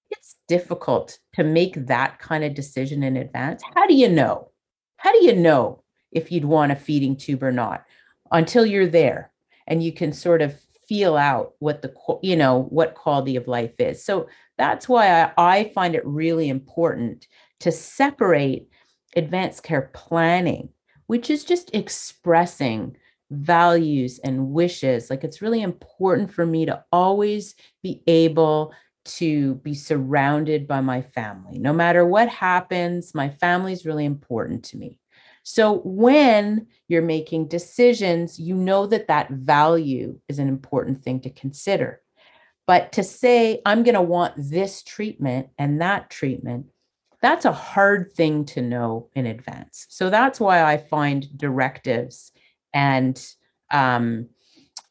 it's 0.09 0.35
difficult 0.47 1.19
to 1.35 1.43
make 1.43 1.87
that 1.87 2.19
kind 2.19 2.43
of 2.43 2.53
decision 2.53 3.03
in 3.03 3.17
advance. 3.17 3.63
How 3.75 3.87
do 3.87 3.93
you 3.93 4.09
know? 4.09 4.51
How 4.97 5.11
do 5.11 5.23
you 5.23 5.35
know 5.35 5.83
if 6.11 6.31
you'd 6.31 6.45
want 6.45 6.73
a 6.73 6.75
feeding 6.75 7.15
tube 7.15 7.41
or 7.41 7.51
not 7.51 7.85
until 8.31 8.65
you're 8.65 8.87
there 8.87 9.31
and 9.67 9.83
you 9.83 9.91
can 9.91 10.13
sort 10.13 10.41
of 10.41 10.59
feel 10.87 11.15
out 11.15 11.53
what 11.59 11.81
the 11.81 11.93
you 12.21 12.35
know 12.35 12.63
what 12.63 12.95
quality 12.95 13.35
of 13.35 13.47
life 13.47 13.79
is. 13.79 14.03
So 14.03 14.27
that's 14.57 14.89
why 14.89 15.23
I, 15.23 15.31
I 15.37 15.71
find 15.73 15.95
it 15.95 16.05
really 16.05 16.49
important 16.49 17.27
to 17.61 17.71
separate 17.71 18.67
advanced 19.15 19.63
care 19.63 19.89
planning, 19.93 20.69
which 21.07 21.29
is 21.29 21.43
just 21.43 21.73
expressing 21.73 22.97
values 23.29 24.19
and 24.23 24.49
wishes. 24.49 25.09
Like 25.09 25.23
it's 25.23 25.41
really 25.41 25.61
important 25.61 26.33
for 26.33 26.45
me 26.45 26.65
to 26.65 26.83
always 26.91 27.55
be 27.81 28.03
able 28.07 28.73
to 29.03 29.55
be 29.55 29.73
surrounded 29.73 30.67
by 30.67 30.81
my 30.81 31.01
family. 31.01 31.57
No 31.57 31.73
matter 31.73 32.05
what 32.05 32.29
happens, 32.29 33.15
my 33.15 33.29
family 33.29 33.73
is 33.73 33.85
really 33.85 34.05
important 34.05 34.63
to 34.65 34.77
me. 34.77 35.00
So 35.43 35.79
when 35.83 36.67
you're 36.87 37.01
making 37.01 37.47
decisions, 37.47 38.39
you 38.39 38.55
know 38.55 38.85
that 38.87 39.07
that 39.07 39.29
value 39.31 40.19
is 40.27 40.39
an 40.39 40.47
important 40.47 41.01
thing 41.01 41.19
to 41.21 41.29
consider. 41.29 42.01
But 42.67 42.91
to 42.93 43.03
say, 43.03 43.61
I'm 43.65 43.83
going 43.83 43.95
to 43.95 44.01
want 44.01 44.33
this 44.37 44.83
treatment 44.83 45.49
and 45.57 45.81
that 45.81 46.09
treatment, 46.09 46.67
that's 47.21 47.45
a 47.45 47.51
hard 47.51 48.13
thing 48.13 48.45
to 48.45 48.61
know 48.61 49.09
in 49.15 49.25
advance. 49.25 49.87
So 49.89 50.09
that's 50.09 50.39
why 50.39 50.63
I 50.63 50.77
find 50.77 51.27
directives 51.37 52.31
and 52.73 53.23
um, 53.71 54.27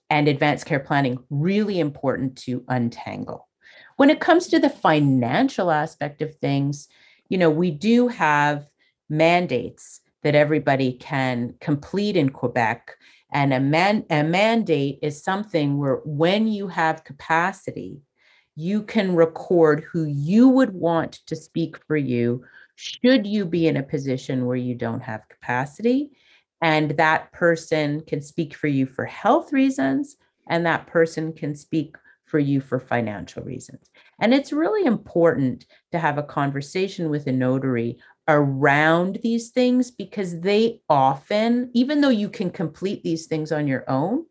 and 0.08 0.26
advanced 0.26 0.66
care 0.66 0.80
planning 0.80 1.18
really 1.30 1.78
important 1.78 2.36
to 2.36 2.64
untangle. 2.68 3.48
When 3.96 4.10
it 4.10 4.20
comes 4.20 4.48
to 4.48 4.58
the 4.58 4.70
financial 4.70 5.70
aspect 5.70 6.22
of 6.22 6.34
things, 6.36 6.88
you 7.28 7.38
know, 7.38 7.50
we 7.50 7.70
do 7.70 8.08
have 8.08 8.66
mandates 9.08 10.00
that 10.22 10.34
everybody 10.34 10.92
can 10.92 11.54
complete 11.60 12.16
in 12.16 12.30
Quebec. 12.30 12.96
And 13.32 13.52
a, 13.52 13.60
man, 13.60 14.04
a 14.10 14.22
mandate 14.22 14.98
is 15.02 15.22
something 15.22 15.78
where 15.78 16.00
when 16.04 16.48
you 16.48 16.68
have 16.68 17.04
capacity, 17.04 18.02
you 18.56 18.82
can 18.82 19.14
record 19.14 19.84
who 19.90 20.04
you 20.04 20.48
would 20.48 20.74
want 20.74 21.20
to 21.26 21.36
speak 21.36 21.78
for 21.86 21.96
you 21.96 22.44
should 22.74 23.26
you 23.26 23.44
be 23.44 23.66
in 23.66 23.76
a 23.76 23.82
position 23.82 24.46
where 24.46 24.56
you 24.56 24.74
don't 24.74 25.02
have 25.02 25.28
capacity 25.28 26.10
and 26.62 26.92
that 26.92 27.30
person 27.32 28.02
can 28.02 28.20
speak 28.20 28.54
for 28.54 28.68
you 28.68 28.86
for 28.86 29.04
health 29.04 29.52
reasons 29.52 30.16
and 30.48 30.66
that 30.66 30.86
person 30.86 31.32
can 31.32 31.54
speak 31.54 31.96
for 32.24 32.38
you 32.38 32.60
for 32.60 32.80
financial 32.80 33.42
reasons 33.42 33.90
and 34.20 34.34
it's 34.34 34.52
really 34.52 34.84
important 34.84 35.66
to 35.92 35.98
have 35.98 36.18
a 36.18 36.22
conversation 36.22 37.08
with 37.08 37.26
a 37.26 37.32
notary 37.32 37.98
around 38.30 39.18
these 39.22 39.50
things 39.50 39.90
because 39.90 40.40
they 40.40 40.80
often 40.88 41.70
even 41.74 42.00
though 42.00 42.08
you 42.08 42.28
can 42.28 42.50
complete 42.50 43.02
these 43.02 43.26
things 43.26 43.52
on 43.52 43.66
your 43.66 43.88
own 43.88 44.24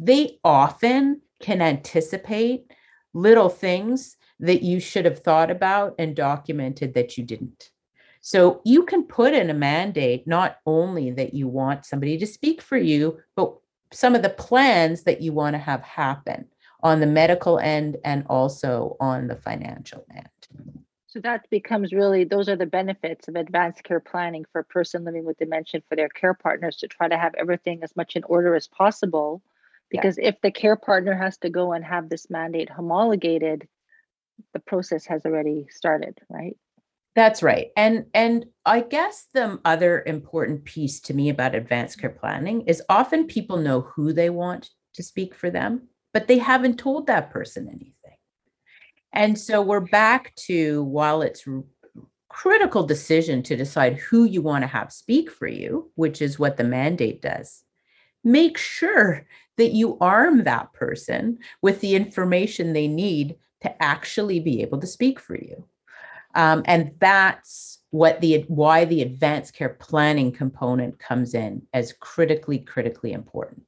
they 0.00 0.38
often 0.44 1.20
can 1.40 1.60
anticipate 1.60 2.70
little 3.14 3.48
things 3.48 4.16
that 4.40 4.62
you 4.62 4.78
should 4.78 5.04
have 5.04 5.18
thought 5.18 5.50
about 5.50 5.94
and 5.98 6.14
documented 6.14 6.94
that 6.94 7.18
you 7.18 7.24
didn't 7.24 7.70
so 8.20 8.60
you 8.64 8.84
can 8.84 9.04
put 9.04 9.32
in 9.32 9.50
a 9.50 9.54
mandate 9.54 10.26
not 10.26 10.58
only 10.66 11.10
that 11.12 11.34
you 11.34 11.48
want 11.48 11.86
somebody 11.86 12.18
to 12.18 12.26
speak 12.26 12.60
for 12.60 12.76
you, 12.76 13.18
but 13.36 13.54
some 13.92 14.14
of 14.14 14.22
the 14.22 14.28
plans 14.28 15.04
that 15.04 15.22
you 15.22 15.32
want 15.32 15.54
to 15.54 15.58
have 15.58 15.82
happen 15.82 16.46
on 16.82 17.00
the 17.00 17.06
medical 17.06 17.58
end 17.58 17.96
and 18.04 18.24
also 18.28 18.96
on 19.00 19.26
the 19.26 19.36
financial 19.36 20.04
end. 20.14 20.87
So 21.18 21.22
that 21.22 21.50
becomes 21.50 21.92
really 21.92 22.22
those 22.22 22.48
are 22.48 22.54
the 22.54 22.64
benefits 22.64 23.26
of 23.26 23.34
advanced 23.34 23.82
care 23.82 23.98
planning 23.98 24.44
for 24.52 24.60
a 24.60 24.64
person 24.64 25.04
living 25.04 25.24
with 25.24 25.36
dementia 25.38 25.82
for 25.88 25.96
their 25.96 26.08
care 26.08 26.32
partners 26.32 26.76
to 26.76 26.86
try 26.86 27.08
to 27.08 27.18
have 27.18 27.34
everything 27.34 27.82
as 27.82 27.96
much 27.96 28.14
in 28.14 28.22
order 28.22 28.54
as 28.54 28.68
possible. 28.68 29.42
Because 29.90 30.16
yeah. 30.16 30.28
if 30.28 30.40
the 30.42 30.52
care 30.52 30.76
partner 30.76 31.14
has 31.16 31.36
to 31.38 31.50
go 31.50 31.72
and 31.72 31.84
have 31.84 32.08
this 32.08 32.30
mandate 32.30 32.70
homologated, 32.70 33.66
the 34.52 34.60
process 34.60 35.06
has 35.06 35.26
already 35.26 35.66
started, 35.70 36.16
right? 36.28 36.56
That's 37.16 37.42
right. 37.42 37.70
And 37.76 38.06
and 38.14 38.46
I 38.64 38.82
guess 38.82 39.26
the 39.34 39.58
other 39.64 40.04
important 40.06 40.66
piece 40.66 41.00
to 41.00 41.14
me 41.14 41.30
about 41.30 41.56
advanced 41.56 42.00
care 42.00 42.10
planning 42.10 42.60
is 42.68 42.80
often 42.88 43.26
people 43.26 43.56
know 43.56 43.80
who 43.80 44.12
they 44.12 44.30
want 44.30 44.70
to 44.94 45.02
speak 45.02 45.34
for 45.34 45.50
them, 45.50 45.88
but 46.14 46.28
they 46.28 46.38
haven't 46.38 46.78
told 46.78 47.08
that 47.08 47.30
person 47.30 47.66
anything. 47.66 47.94
And 49.12 49.38
so 49.38 49.62
we're 49.62 49.80
back 49.80 50.34
to 50.46 50.82
while 50.84 51.22
it's 51.22 51.46
critical 52.28 52.84
decision 52.84 53.42
to 53.42 53.56
decide 53.56 53.96
who 53.96 54.24
you 54.24 54.42
want 54.42 54.62
to 54.62 54.68
have 54.68 54.92
speak 54.92 55.30
for 55.30 55.48
you, 55.48 55.90
which 55.94 56.20
is 56.22 56.38
what 56.38 56.56
the 56.56 56.64
mandate 56.64 57.22
does. 57.22 57.64
Make 58.22 58.58
sure 58.58 59.26
that 59.56 59.72
you 59.72 59.98
arm 60.00 60.44
that 60.44 60.72
person 60.72 61.38
with 61.62 61.80
the 61.80 61.96
information 61.96 62.72
they 62.72 62.88
need 62.88 63.36
to 63.62 63.82
actually 63.82 64.40
be 64.40 64.62
able 64.62 64.78
to 64.78 64.86
speak 64.86 65.18
for 65.18 65.36
you. 65.36 65.64
Um, 66.34 66.62
and 66.66 66.92
that's 67.00 67.80
what 67.90 68.20
the 68.20 68.44
why 68.48 68.84
the 68.84 69.02
advanced 69.02 69.54
care 69.54 69.70
planning 69.70 70.30
component 70.30 70.98
comes 70.98 71.34
in 71.34 71.62
as 71.72 71.94
critically, 71.94 72.58
critically 72.58 73.12
important. 73.12 73.62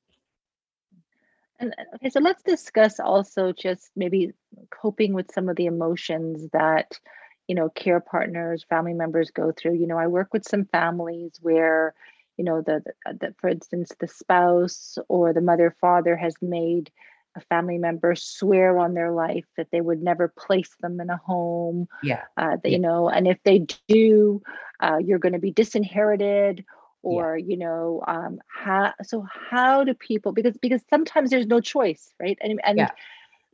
And 1.60 1.74
okay, 1.96 2.10
so 2.10 2.20
let's 2.20 2.42
discuss 2.42 2.98
also 2.98 3.52
just 3.52 3.90
maybe 3.94 4.32
coping 4.70 5.12
with 5.12 5.30
some 5.32 5.48
of 5.48 5.56
the 5.56 5.66
emotions 5.66 6.48
that 6.52 6.98
you 7.46 7.54
know 7.54 7.68
care 7.68 8.00
partners, 8.00 8.64
family 8.68 8.94
members 8.94 9.30
go 9.30 9.52
through. 9.52 9.74
You 9.74 9.86
know, 9.86 9.98
I 9.98 10.06
work 10.06 10.32
with 10.32 10.48
some 10.48 10.64
families 10.64 11.32
where 11.42 11.94
you 12.38 12.44
know 12.44 12.62
the, 12.62 12.82
the, 13.04 13.12
the 13.12 13.34
for 13.38 13.50
instance 13.50 13.92
the 14.00 14.08
spouse 14.08 14.96
or 15.08 15.32
the 15.32 15.42
mother 15.42 15.76
father 15.80 16.16
has 16.16 16.34
made 16.40 16.90
a 17.36 17.40
family 17.42 17.78
member 17.78 18.14
swear 18.16 18.78
on 18.78 18.94
their 18.94 19.12
life 19.12 19.44
that 19.56 19.68
they 19.70 19.80
would 19.80 20.02
never 20.02 20.28
place 20.28 20.74
them 20.80 21.00
in 21.00 21.10
a 21.10 21.16
home. 21.16 21.86
Yeah. 22.02 22.22
Uh, 22.36 22.56
that, 22.62 22.70
you 22.70 22.78
know, 22.78 23.08
and 23.08 23.28
if 23.28 23.38
they 23.44 23.66
do, 23.88 24.42
uh, 24.80 24.98
you're 25.00 25.20
going 25.20 25.34
to 25.34 25.38
be 25.38 25.52
disinherited 25.52 26.64
or 27.02 27.36
yeah. 27.36 27.46
you 27.46 27.56
know 27.56 28.02
um 28.06 28.40
how 28.46 28.92
so 29.02 29.26
how 29.50 29.84
do 29.84 29.94
people 29.94 30.32
because 30.32 30.56
because 30.58 30.82
sometimes 30.90 31.30
there's 31.30 31.46
no 31.46 31.60
choice 31.60 32.12
right 32.20 32.38
and 32.40 32.60
and 32.64 32.78
yeah. 32.78 32.90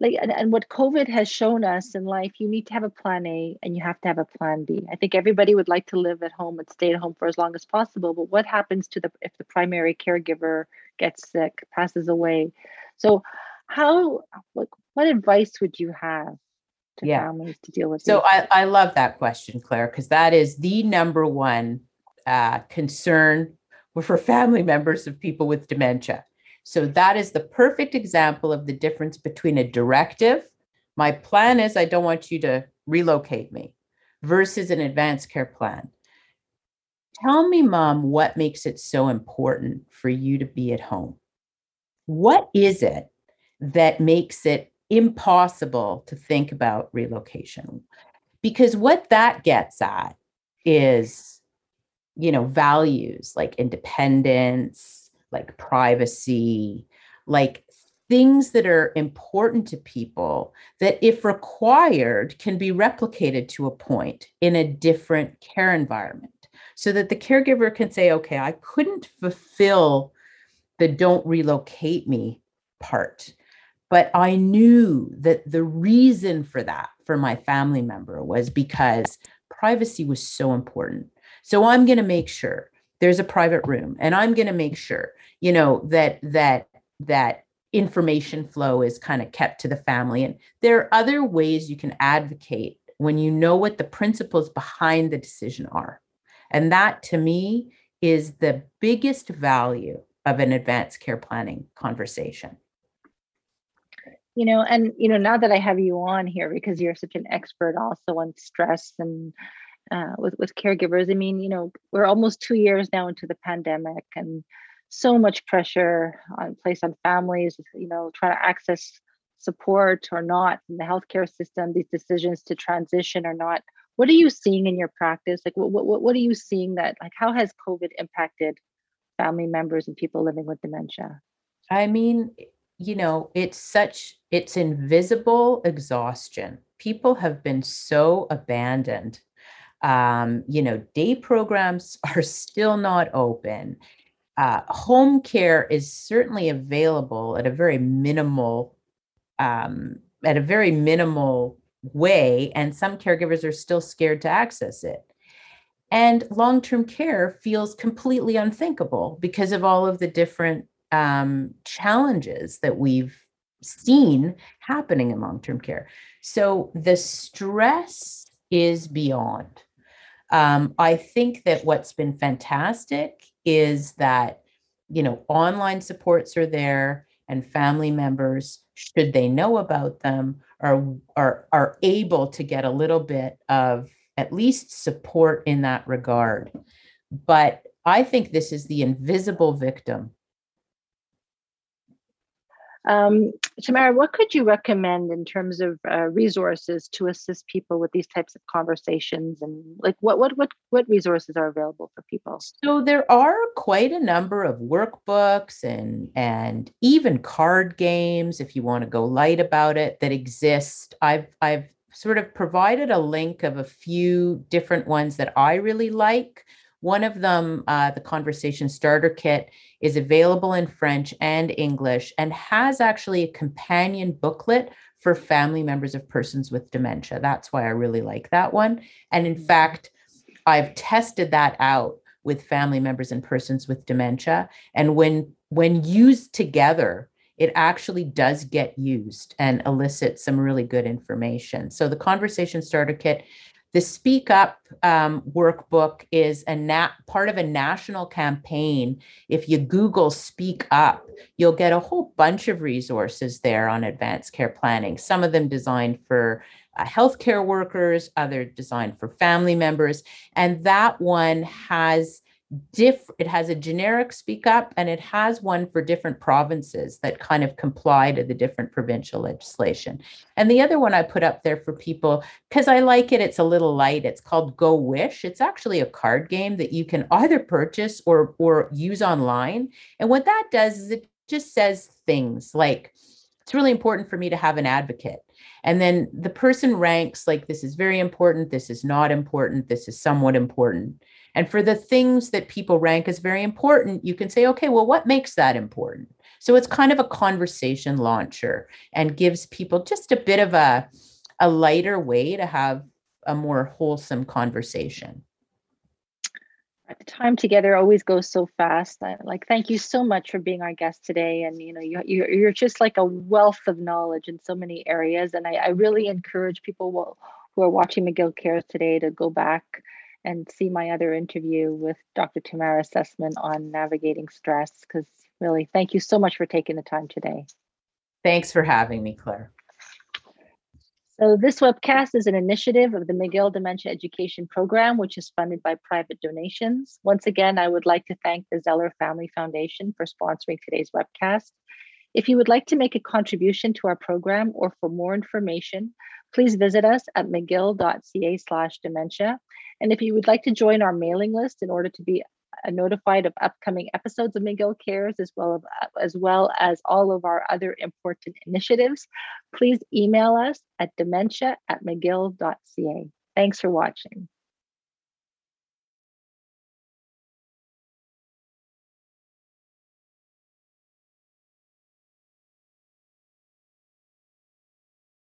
like 0.00 0.14
and, 0.20 0.32
and 0.32 0.52
what 0.52 0.68
covid 0.68 1.08
has 1.08 1.28
shown 1.28 1.64
us 1.64 1.94
in 1.94 2.04
life 2.04 2.32
you 2.38 2.48
need 2.48 2.66
to 2.66 2.72
have 2.72 2.82
a 2.82 2.90
plan 2.90 3.26
a 3.26 3.56
and 3.62 3.76
you 3.76 3.82
have 3.82 4.00
to 4.00 4.08
have 4.08 4.18
a 4.18 4.24
plan 4.24 4.64
b 4.64 4.86
i 4.90 4.96
think 4.96 5.14
everybody 5.14 5.54
would 5.54 5.68
like 5.68 5.86
to 5.86 5.98
live 5.98 6.22
at 6.22 6.32
home 6.32 6.58
and 6.58 6.68
stay 6.70 6.92
at 6.92 6.98
home 6.98 7.14
for 7.18 7.28
as 7.28 7.38
long 7.38 7.54
as 7.54 7.64
possible 7.64 8.12
but 8.14 8.30
what 8.30 8.46
happens 8.46 8.88
to 8.88 9.00
the 9.00 9.10
if 9.22 9.36
the 9.38 9.44
primary 9.44 9.94
caregiver 9.94 10.64
gets 10.98 11.28
sick 11.30 11.64
passes 11.72 12.08
away 12.08 12.52
so 12.96 13.22
how 13.68 14.20
like 14.54 14.68
what 14.94 15.06
advice 15.06 15.60
would 15.60 15.78
you 15.78 15.92
have 15.98 16.34
to 16.98 17.06
yeah. 17.06 17.26
families 17.26 17.56
to 17.62 17.70
deal 17.70 17.90
with 17.90 18.02
so 18.02 18.22
I, 18.24 18.48
I 18.50 18.64
love 18.64 18.94
that 18.94 19.18
question 19.18 19.60
claire 19.60 19.86
because 19.86 20.08
that 20.08 20.32
is 20.32 20.56
the 20.56 20.82
number 20.82 21.26
one 21.26 21.80
uh, 22.26 22.58
concern 22.68 23.56
for 24.02 24.18
family 24.18 24.62
members 24.62 25.06
of 25.06 25.18
people 25.18 25.46
with 25.46 25.68
dementia. 25.68 26.24
So 26.64 26.84
that 26.86 27.16
is 27.16 27.30
the 27.30 27.40
perfect 27.40 27.94
example 27.94 28.52
of 28.52 28.66
the 28.66 28.72
difference 28.72 29.16
between 29.16 29.56
a 29.56 29.70
directive, 29.70 30.48
my 30.96 31.12
plan 31.12 31.60
is 31.60 31.76
I 31.76 31.84
don't 31.84 32.04
want 32.04 32.30
you 32.30 32.40
to 32.40 32.64
relocate 32.86 33.52
me, 33.52 33.74
versus 34.22 34.70
an 34.70 34.80
advanced 34.80 35.30
care 35.30 35.46
plan. 35.46 35.90
Tell 37.22 37.48
me, 37.48 37.62
mom, 37.62 38.02
what 38.02 38.36
makes 38.36 38.66
it 38.66 38.78
so 38.78 39.08
important 39.08 39.90
for 39.90 40.08
you 40.08 40.38
to 40.38 40.44
be 40.44 40.72
at 40.72 40.80
home? 40.80 41.16
What 42.06 42.50
is 42.54 42.82
it 42.82 43.06
that 43.60 44.00
makes 44.00 44.44
it 44.44 44.72
impossible 44.90 46.04
to 46.08 46.16
think 46.16 46.52
about 46.52 46.90
relocation? 46.92 47.82
Because 48.42 48.76
what 48.76 49.08
that 49.10 49.44
gets 49.44 49.80
at 49.80 50.16
is 50.64 51.35
you 52.16 52.32
know 52.32 52.44
values 52.44 53.32
like 53.36 53.54
independence 53.56 55.10
like 55.32 55.56
privacy 55.58 56.86
like 57.26 57.64
things 58.08 58.52
that 58.52 58.66
are 58.66 58.92
important 58.94 59.66
to 59.66 59.76
people 59.76 60.54
that 60.80 60.98
if 61.02 61.24
required 61.24 62.38
can 62.38 62.56
be 62.56 62.70
replicated 62.70 63.48
to 63.48 63.66
a 63.66 63.70
point 63.70 64.28
in 64.40 64.56
a 64.56 64.66
different 64.66 65.38
care 65.40 65.74
environment 65.74 66.32
so 66.74 66.92
that 66.92 67.08
the 67.08 67.16
caregiver 67.16 67.74
can 67.74 67.90
say 67.90 68.10
okay 68.10 68.38
i 68.38 68.52
couldn't 68.52 69.10
fulfill 69.20 70.12
the 70.78 70.88
don't 70.88 71.26
relocate 71.26 72.08
me 72.08 72.40
part 72.80 73.34
but 73.90 74.10
i 74.14 74.36
knew 74.36 75.10
that 75.18 75.48
the 75.50 75.62
reason 75.62 76.44
for 76.44 76.62
that 76.62 76.88
for 77.04 77.16
my 77.16 77.36
family 77.36 77.82
member 77.82 78.22
was 78.22 78.50
because 78.50 79.18
privacy 79.50 80.04
was 80.04 80.26
so 80.26 80.52
important. 80.52 81.08
So 81.42 81.64
I'm 81.64 81.86
going 81.86 81.98
to 81.98 82.04
make 82.04 82.28
sure 82.28 82.70
there's 83.00 83.18
a 83.18 83.24
private 83.24 83.66
room 83.66 83.96
and 84.00 84.14
I'm 84.14 84.34
going 84.34 84.46
to 84.46 84.52
make 84.52 84.76
sure, 84.76 85.12
you 85.40 85.52
know, 85.52 85.82
that 85.90 86.18
that 86.22 86.68
that 87.00 87.44
information 87.72 88.48
flow 88.48 88.82
is 88.82 88.98
kind 88.98 89.20
of 89.20 89.32
kept 89.32 89.60
to 89.60 89.68
the 89.68 89.76
family. 89.76 90.24
And 90.24 90.36
there 90.62 90.78
are 90.78 90.94
other 90.94 91.22
ways 91.22 91.70
you 91.70 91.76
can 91.76 91.96
advocate 92.00 92.78
when 92.98 93.18
you 93.18 93.30
know 93.30 93.56
what 93.56 93.76
the 93.76 93.84
principles 93.84 94.48
behind 94.48 95.10
the 95.10 95.18
decision 95.18 95.66
are. 95.66 96.00
And 96.50 96.72
that 96.72 97.02
to 97.04 97.18
me 97.18 97.72
is 98.00 98.34
the 98.34 98.62
biggest 98.80 99.28
value 99.28 100.00
of 100.24 100.40
an 100.40 100.52
advanced 100.52 101.00
care 101.00 101.16
planning 101.16 101.66
conversation 101.74 102.56
you 104.36 104.44
know 104.44 104.62
and 104.62 104.92
you 104.96 105.08
know 105.08 105.18
now 105.18 105.36
that 105.36 105.50
i 105.50 105.58
have 105.58 105.78
you 105.78 105.96
on 105.96 106.26
here 106.26 106.50
because 106.50 106.80
you're 106.80 106.94
such 106.94 107.14
an 107.14 107.24
expert 107.30 107.74
also 107.76 108.20
on 108.20 108.32
stress 108.36 108.92
and 108.98 109.32
uh, 109.90 110.12
with 110.18 110.34
with 110.38 110.54
caregivers. 110.54 111.10
I 111.10 111.14
mean, 111.14 111.40
you 111.40 111.48
know, 111.48 111.72
we're 111.92 112.06
almost 112.06 112.40
two 112.40 112.56
years 112.56 112.88
now 112.92 113.08
into 113.08 113.26
the 113.26 113.36
pandemic, 113.36 114.04
and 114.14 114.44
so 114.88 115.18
much 115.18 115.46
pressure 115.46 116.20
on 116.38 116.56
placed 116.62 116.84
on 116.84 116.94
families. 117.02 117.56
You 117.74 117.88
know, 117.88 118.10
trying 118.14 118.36
to 118.36 118.44
access 118.44 119.00
support 119.38 120.08
or 120.12 120.22
not 120.22 120.60
in 120.68 120.76
the 120.78 120.84
healthcare 120.84 121.28
system. 121.28 121.72
These 121.72 121.88
decisions 121.92 122.42
to 122.44 122.54
transition 122.54 123.26
or 123.26 123.34
not. 123.34 123.62
What 123.96 124.08
are 124.08 124.12
you 124.12 124.28
seeing 124.28 124.66
in 124.66 124.78
your 124.78 124.90
practice? 124.96 125.40
Like, 125.44 125.56
what 125.56 125.70
what 125.86 126.02
what 126.02 126.14
are 126.14 126.20
you 126.20 126.34
seeing 126.34 126.74
that 126.74 126.96
like 127.00 127.12
how 127.16 127.32
has 127.32 127.52
COVID 127.66 127.90
impacted 127.98 128.58
family 129.18 129.46
members 129.46 129.86
and 129.88 129.96
people 129.96 130.24
living 130.24 130.46
with 130.46 130.60
dementia? 130.60 131.20
I 131.70 131.86
mean, 131.86 132.34
you 132.78 132.94
know, 132.94 133.30
it's 133.34 133.58
such 133.58 134.18
it's 134.30 134.56
invisible 134.56 135.62
exhaustion. 135.64 136.58
People 136.78 137.14
have 137.14 137.42
been 137.42 137.62
so 137.62 138.26
abandoned 138.30 139.20
um, 139.82 140.42
you 140.48 140.62
know, 140.62 140.78
day 140.94 141.14
programs 141.14 141.98
are 142.16 142.22
still 142.22 142.76
not 142.76 143.08
open. 143.14 143.76
Uh, 144.36 144.60
home 144.68 145.20
care 145.20 145.64
is 145.64 145.92
certainly 145.92 146.48
available 146.48 147.38
at 147.38 147.46
a 147.46 147.50
very 147.50 147.78
minimal, 147.78 148.76
um, 149.38 150.00
at 150.24 150.36
a 150.36 150.42
very 150.42 150.70
minimal 150.70 151.58
way, 151.82 152.52
and 152.54 152.74
some 152.74 152.98
caregivers 152.98 153.44
are 153.44 153.52
still 153.52 153.80
scared 153.80 154.20
to 154.22 154.28
access 154.28 154.84
it. 154.84 155.02
And 155.90 156.24
long 156.30 156.60
term 156.60 156.84
care 156.84 157.38
feels 157.42 157.74
completely 157.74 158.36
unthinkable 158.36 159.18
because 159.20 159.52
of 159.52 159.64
all 159.64 159.86
of 159.86 159.98
the 159.98 160.08
different 160.08 160.66
um, 160.92 161.54
challenges 161.64 162.58
that 162.60 162.76
we've 162.76 163.18
seen 163.62 164.36
happening 164.60 165.10
in 165.10 165.20
long 165.20 165.40
term 165.40 165.60
care. 165.60 165.88
So 166.22 166.70
the 166.74 166.96
stress 166.96 168.30
is 168.50 168.88
beyond. 168.88 169.62
Um, 170.32 170.74
I 170.78 170.96
think 170.96 171.44
that 171.44 171.64
what's 171.64 171.92
been 171.92 172.18
fantastic 172.18 173.22
is 173.44 173.92
that, 173.92 174.40
you 174.88 175.02
know, 175.02 175.24
online 175.28 175.80
supports 175.80 176.36
are 176.36 176.46
there 176.46 177.06
and 177.28 177.46
family 177.46 177.90
members, 177.90 178.60
should 178.74 179.12
they 179.12 179.28
know 179.28 179.58
about 179.58 180.00
them, 180.00 180.40
are, 180.60 180.84
are, 181.16 181.46
are 181.52 181.78
able 181.82 182.28
to 182.28 182.42
get 182.42 182.64
a 182.64 182.70
little 182.70 183.00
bit 183.00 183.38
of 183.48 183.88
at 184.16 184.32
least 184.32 184.82
support 184.82 185.42
in 185.46 185.62
that 185.62 185.86
regard. 185.86 186.50
But 187.10 187.62
I 187.84 188.02
think 188.02 188.32
this 188.32 188.52
is 188.52 188.66
the 188.66 188.82
invisible 188.82 189.52
victim 189.52 190.10
um, 192.86 193.32
Tamara, 193.62 193.92
what 193.92 194.12
could 194.12 194.32
you 194.34 194.44
recommend 194.44 195.10
in 195.10 195.24
terms 195.24 195.60
of 195.60 195.78
uh, 195.90 196.06
resources 196.06 196.88
to 196.92 197.08
assist 197.08 197.46
people 197.46 197.80
with 197.80 197.90
these 197.92 198.06
types 198.06 198.36
of 198.36 198.42
conversations, 198.50 199.42
and 199.42 199.64
like 199.78 199.96
what 200.00 200.18
what 200.18 200.36
what 200.36 200.50
what 200.70 200.88
resources 200.88 201.36
are 201.36 201.48
available 201.48 201.90
for 201.94 202.02
people? 202.08 202.40
So 202.64 202.82
there 202.82 203.10
are 203.10 203.36
quite 203.56 203.92
a 203.92 204.00
number 204.00 204.44
of 204.44 204.60
workbooks 204.60 205.64
and 205.64 206.08
and 206.14 206.70
even 206.80 207.18
card 207.18 207.76
games, 207.76 208.40
if 208.40 208.54
you 208.54 208.62
want 208.62 208.84
to 208.84 208.90
go 208.90 209.04
light 209.04 209.40
about 209.40 209.76
it, 209.76 209.98
that 210.00 210.12
exist. 210.12 210.94
I've 211.02 211.26
I've 211.42 211.72
sort 211.92 212.18
of 212.18 212.34
provided 212.34 212.90
a 212.90 212.98
link 212.98 213.42
of 213.42 213.56
a 213.56 213.64
few 213.64 214.44
different 214.50 214.86
ones 214.86 215.16
that 215.16 215.32
I 215.36 215.54
really 215.54 215.90
like. 215.90 216.44
One 216.80 217.04
of 217.04 217.20
them, 217.20 217.64
uh, 217.66 217.90
the 217.92 218.00
Conversation 218.00 218.68
Starter 218.68 219.10
Kit, 219.10 219.50
is 219.80 219.96
available 219.96 220.52
in 220.52 220.66
French 220.66 221.14
and 221.20 221.52
English 221.56 222.12
and 222.18 222.32
has 222.32 222.80
actually 222.80 223.22
a 223.22 223.32
companion 223.32 224.12
booklet 224.12 224.70
for 224.98 225.14
family 225.14 225.62
members 225.62 225.94
of 225.94 226.08
persons 226.08 226.50
with 226.50 226.70
dementia. 226.70 227.20
That's 227.20 227.52
why 227.52 227.64
I 227.64 227.70
really 227.70 228.02
like 228.02 228.30
that 228.30 228.52
one. 228.52 228.82
And 229.12 229.26
in 229.26 229.34
mm-hmm. 229.34 229.46
fact, 229.46 229.90
I've 230.46 230.74
tested 230.74 231.30
that 231.32 231.56
out 231.60 231.96
with 232.24 232.46
family 232.46 232.80
members 232.80 233.12
and 233.12 233.22
persons 233.22 233.68
with 233.68 233.86
dementia. 233.86 234.48
And 234.74 234.96
when 234.96 235.32
when 235.48 235.84
used 235.84 236.34
together, 236.34 237.08
it 237.38 237.52
actually 237.54 238.04
does 238.04 238.44
get 238.44 238.78
used 238.78 239.34
and 239.38 239.62
elicit 239.64 240.18
some 240.18 240.40
really 240.40 240.64
good 240.64 240.86
information. 240.86 241.70
So 241.70 241.88
the 241.88 241.96
conversation 241.96 242.62
starter 242.62 242.94
kit 242.94 243.24
the 243.72 243.80
Speak 243.80 244.30
Up 244.30 244.58
um, 244.82 245.22
workbook 245.32 246.06
is 246.10 246.44
a 246.46 246.56
nat- 246.56 246.92
part 247.06 247.28
of 247.28 247.36
a 247.36 247.42
national 247.42 248.06
campaign. 248.06 249.00
If 249.28 249.48
you 249.48 249.58
Google 249.58 250.10
Speak 250.10 250.66
Up, 250.70 251.06
you'll 251.36 251.52
get 251.52 251.72
a 251.72 251.80
whole 251.80 252.14
bunch 252.16 252.48
of 252.48 252.62
resources 252.62 253.40
there 253.40 253.68
on 253.68 253.84
advanced 253.84 254.32
care 254.32 254.48
planning, 254.48 254.98
some 254.98 255.22
of 255.22 255.32
them 255.32 255.48
designed 255.48 255.98
for 256.06 256.42
uh, 256.78 256.84
healthcare 256.84 257.44
workers, 257.44 258.10
other 258.16 258.44
designed 258.44 258.98
for 258.98 259.08
family 259.08 259.54
members. 259.54 260.02
And 260.34 260.64
that 260.64 261.00
one 261.00 261.42
has 261.42 262.22
diff 262.72 263.10
it 263.18 263.26
has 263.26 263.48
a 263.48 263.56
generic 263.56 264.12
speak 264.12 264.46
up 264.46 264.72
and 264.76 264.88
it 264.88 265.00
has 265.00 265.42
one 265.42 265.68
for 265.68 265.82
different 265.82 266.20
provinces 266.20 267.00
that 267.00 267.18
kind 267.18 267.42
of 267.42 267.56
comply 267.56 268.12
to 268.12 268.22
the 268.22 268.34
different 268.34 268.70
provincial 268.70 269.22
legislation. 269.22 270.00
And 270.36 270.48
the 270.50 270.60
other 270.60 270.78
one 270.78 270.94
i 270.94 271.02
put 271.02 271.24
up 271.24 271.42
there 271.42 271.56
for 271.56 271.72
people 271.72 272.22
because 272.48 272.68
i 272.68 272.78
like 272.78 273.10
it 273.10 273.20
it's 273.20 273.40
a 273.40 273.44
little 273.44 273.74
light 273.74 274.04
it's 274.04 274.20
called 274.20 274.56
go 274.56 274.74
wish. 274.74 275.24
It's 275.24 275.40
actually 275.40 275.80
a 275.80 275.86
card 275.86 276.28
game 276.28 276.56
that 276.58 276.72
you 276.72 276.84
can 276.84 277.06
either 277.10 277.38
purchase 277.38 278.00
or 278.06 278.34
or 278.38 278.68
use 278.72 279.02
online. 279.02 279.68
And 279.98 280.08
what 280.08 280.24
that 280.24 280.44
does 280.52 280.78
is 280.78 280.90
it 280.90 281.08
just 281.28 281.52
says 281.52 281.90
things 282.06 282.54
like 282.54 282.92
it's 283.42 283.54
really 283.54 283.70
important 283.70 284.08
for 284.08 284.16
me 284.16 284.30
to 284.30 284.36
have 284.36 284.56
an 284.56 284.66
advocate. 284.66 285.20
And 285.62 285.80
then 285.80 286.08
the 286.12 286.30
person 286.30 286.76
ranks 286.76 287.26
like 287.26 287.46
this 287.46 287.64
is 287.64 287.74
very 287.74 287.98
important 287.98 288.50
this 288.50 288.70
is 288.70 288.84
not 288.84 289.10
important 289.10 289.68
this 289.68 289.88
is 289.88 290.00
somewhat 290.00 290.36
important 290.36 291.02
And 291.36 291.50
for 291.50 291.62
the 291.62 291.74
things 291.74 292.30
that 292.30 292.48
people 292.48 292.78
rank 292.78 293.08
as 293.08 293.18
very 293.18 293.42
important, 293.42 294.06
you 294.06 294.14
can 294.14 294.30
say, 294.30 294.46
okay, 294.46 294.70
well, 294.70 294.86
what 294.86 295.06
makes 295.06 295.34
that 295.34 295.54
important? 295.54 296.08
So 296.38 296.56
it's 296.56 296.66
kind 296.66 296.90
of 296.90 296.98
a 296.98 297.04
conversation 297.04 297.98
launcher 297.98 298.68
and 298.94 299.18
gives 299.18 299.44
people 299.46 299.84
just 299.84 300.10
a 300.10 300.16
bit 300.16 300.40
of 300.40 300.54
a, 300.54 300.88
a 301.38 301.50
lighter 301.50 302.00
way 302.00 302.36
to 302.36 302.46
have 302.46 302.84
a 303.26 303.34
more 303.34 303.74
wholesome 303.76 304.24
conversation. 304.24 305.24
The 306.88 307.04
time 307.04 307.36
together 307.36 307.76
always 307.76 308.02
goes 308.02 308.30
so 308.30 308.48
fast. 308.56 309.02
I, 309.02 309.16
like, 309.22 309.46
thank 309.46 309.68
you 309.68 309.76
so 309.76 310.04
much 310.04 310.30
for 310.30 310.38
being 310.38 310.62
our 310.62 310.72
guest 310.72 311.04
today. 311.04 311.42
And 311.42 311.60
you 311.60 311.74
know, 311.74 311.80
you, 311.80 312.00
you're, 312.06 312.30
you're 312.30 312.52
just 312.52 312.80
like 312.80 312.96
a 312.96 313.04
wealth 313.04 313.60
of 313.66 313.78
knowledge 313.78 314.28
in 314.28 314.40
so 314.42 314.54
many 314.54 314.86
areas. 314.86 315.34
And 315.34 315.46
I, 315.46 315.54
I 315.56 315.68
really 315.68 316.06
encourage 316.06 316.62
people 316.62 317.18
who 317.54 317.62
are 317.62 317.68
watching 317.68 318.06
McGill 318.06 318.34
Cares 318.34 318.64
today 318.70 319.00
to 319.00 319.10
go 319.10 319.28
back 319.28 319.82
and 320.26 320.46
see 320.50 320.68
my 320.68 320.90
other 320.90 321.14
interview 321.14 321.72
with 321.72 321.96
Dr. 322.14 322.40
Tamara 322.40 322.82
Sussman 322.82 323.32
on 323.38 323.70
navigating 323.70 324.28
stress. 324.28 324.72
Because 324.80 325.06
really, 325.40 325.70
thank 325.72 325.94
you 325.94 326.00
so 326.00 326.18
much 326.18 326.36
for 326.36 326.44
taking 326.44 326.76
the 326.76 326.82
time 326.82 327.06
today. 327.08 327.46
Thanks 328.24 328.52
for 328.52 328.64
having 328.64 329.02
me, 329.02 329.14
Claire. 329.14 329.52
So 331.18 331.38
this 331.40 331.60
webcast 331.60 332.10
is 332.14 332.26
an 332.26 332.34
initiative 332.34 332.92
of 332.92 333.06
the 333.06 333.14
McGill 333.14 333.50
Dementia 333.50 333.90
Education 333.90 334.46
Program, 334.46 334.98
which 334.98 335.16
is 335.16 335.32
funded 335.34 335.62
by 335.62 335.76
private 335.82 336.20
donations. 336.20 336.98
Once 337.04 337.26
again, 337.26 337.56
I 337.58 337.68
would 337.68 337.86
like 337.86 338.04
to 338.06 338.16
thank 338.22 338.44
the 338.50 338.60
Zeller 338.60 338.92
Family 338.98 339.30
Foundation 339.34 339.94
for 339.96 340.04
sponsoring 340.04 340.58
today's 340.62 340.90
webcast. 340.90 341.52
If 342.12 342.28
you 342.28 342.36
would 342.36 342.48
like 342.48 342.66
to 342.66 342.76
make 342.76 342.94
a 342.94 343.00
contribution 343.00 343.72
to 343.74 343.86
our 343.88 343.96
program 343.96 344.50
or 344.54 344.74
for 344.80 344.90
more 344.90 345.14
information, 345.14 345.94
please 346.34 346.56
visit 346.56 346.84
us 346.84 347.02
at 347.14 347.26
mcgill.ca 347.26 348.36
slash 348.36 348.78
dementia. 348.78 349.38
And 349.80 349.92
if 349.92 350.00
you 350.00 350.14
would 350.14 350.26
like 350.26 350.42
to 350.44 350.50
join 350.50 350.82
our 350.82 350.92
mailing 350.92 351.32
list 351.32 351.62
in 351.62 351.70
order 351.70 351.88
to 351.90 352.02
be 352.02 352.22
uh, 352.66 352.70
notified 352.70 353.26
of 353.26 353.34
upcoming 353.40 353.88
episodes 353.94 354.34
of 354.36 354.42
McGill 354.42 354.74
Cares 354.82 355.16
as 355.18 355.32
well 355.36 355.56
as, 355.56 355.62
uh, 355.82 356.00
as 356.00 356.16
well 356.16 356.50
as 356.58 356.80
all 356.84 357.12
of 357.12 357.24
our 357.24 357.44
other 357.50 357.76
important 357.78 358.36
initiatives, 358.46 359.06
please 359.54 359.78
email 359.94 360.36
us 360.36 360.60
at 360.78 360.90
dementia 360.96 361.56
at 361.68 361.84
mcgill.ca. 361.84 363.08
Thanks 363.34 363.60
for 363.60 363.70
watching. 363.70 364.28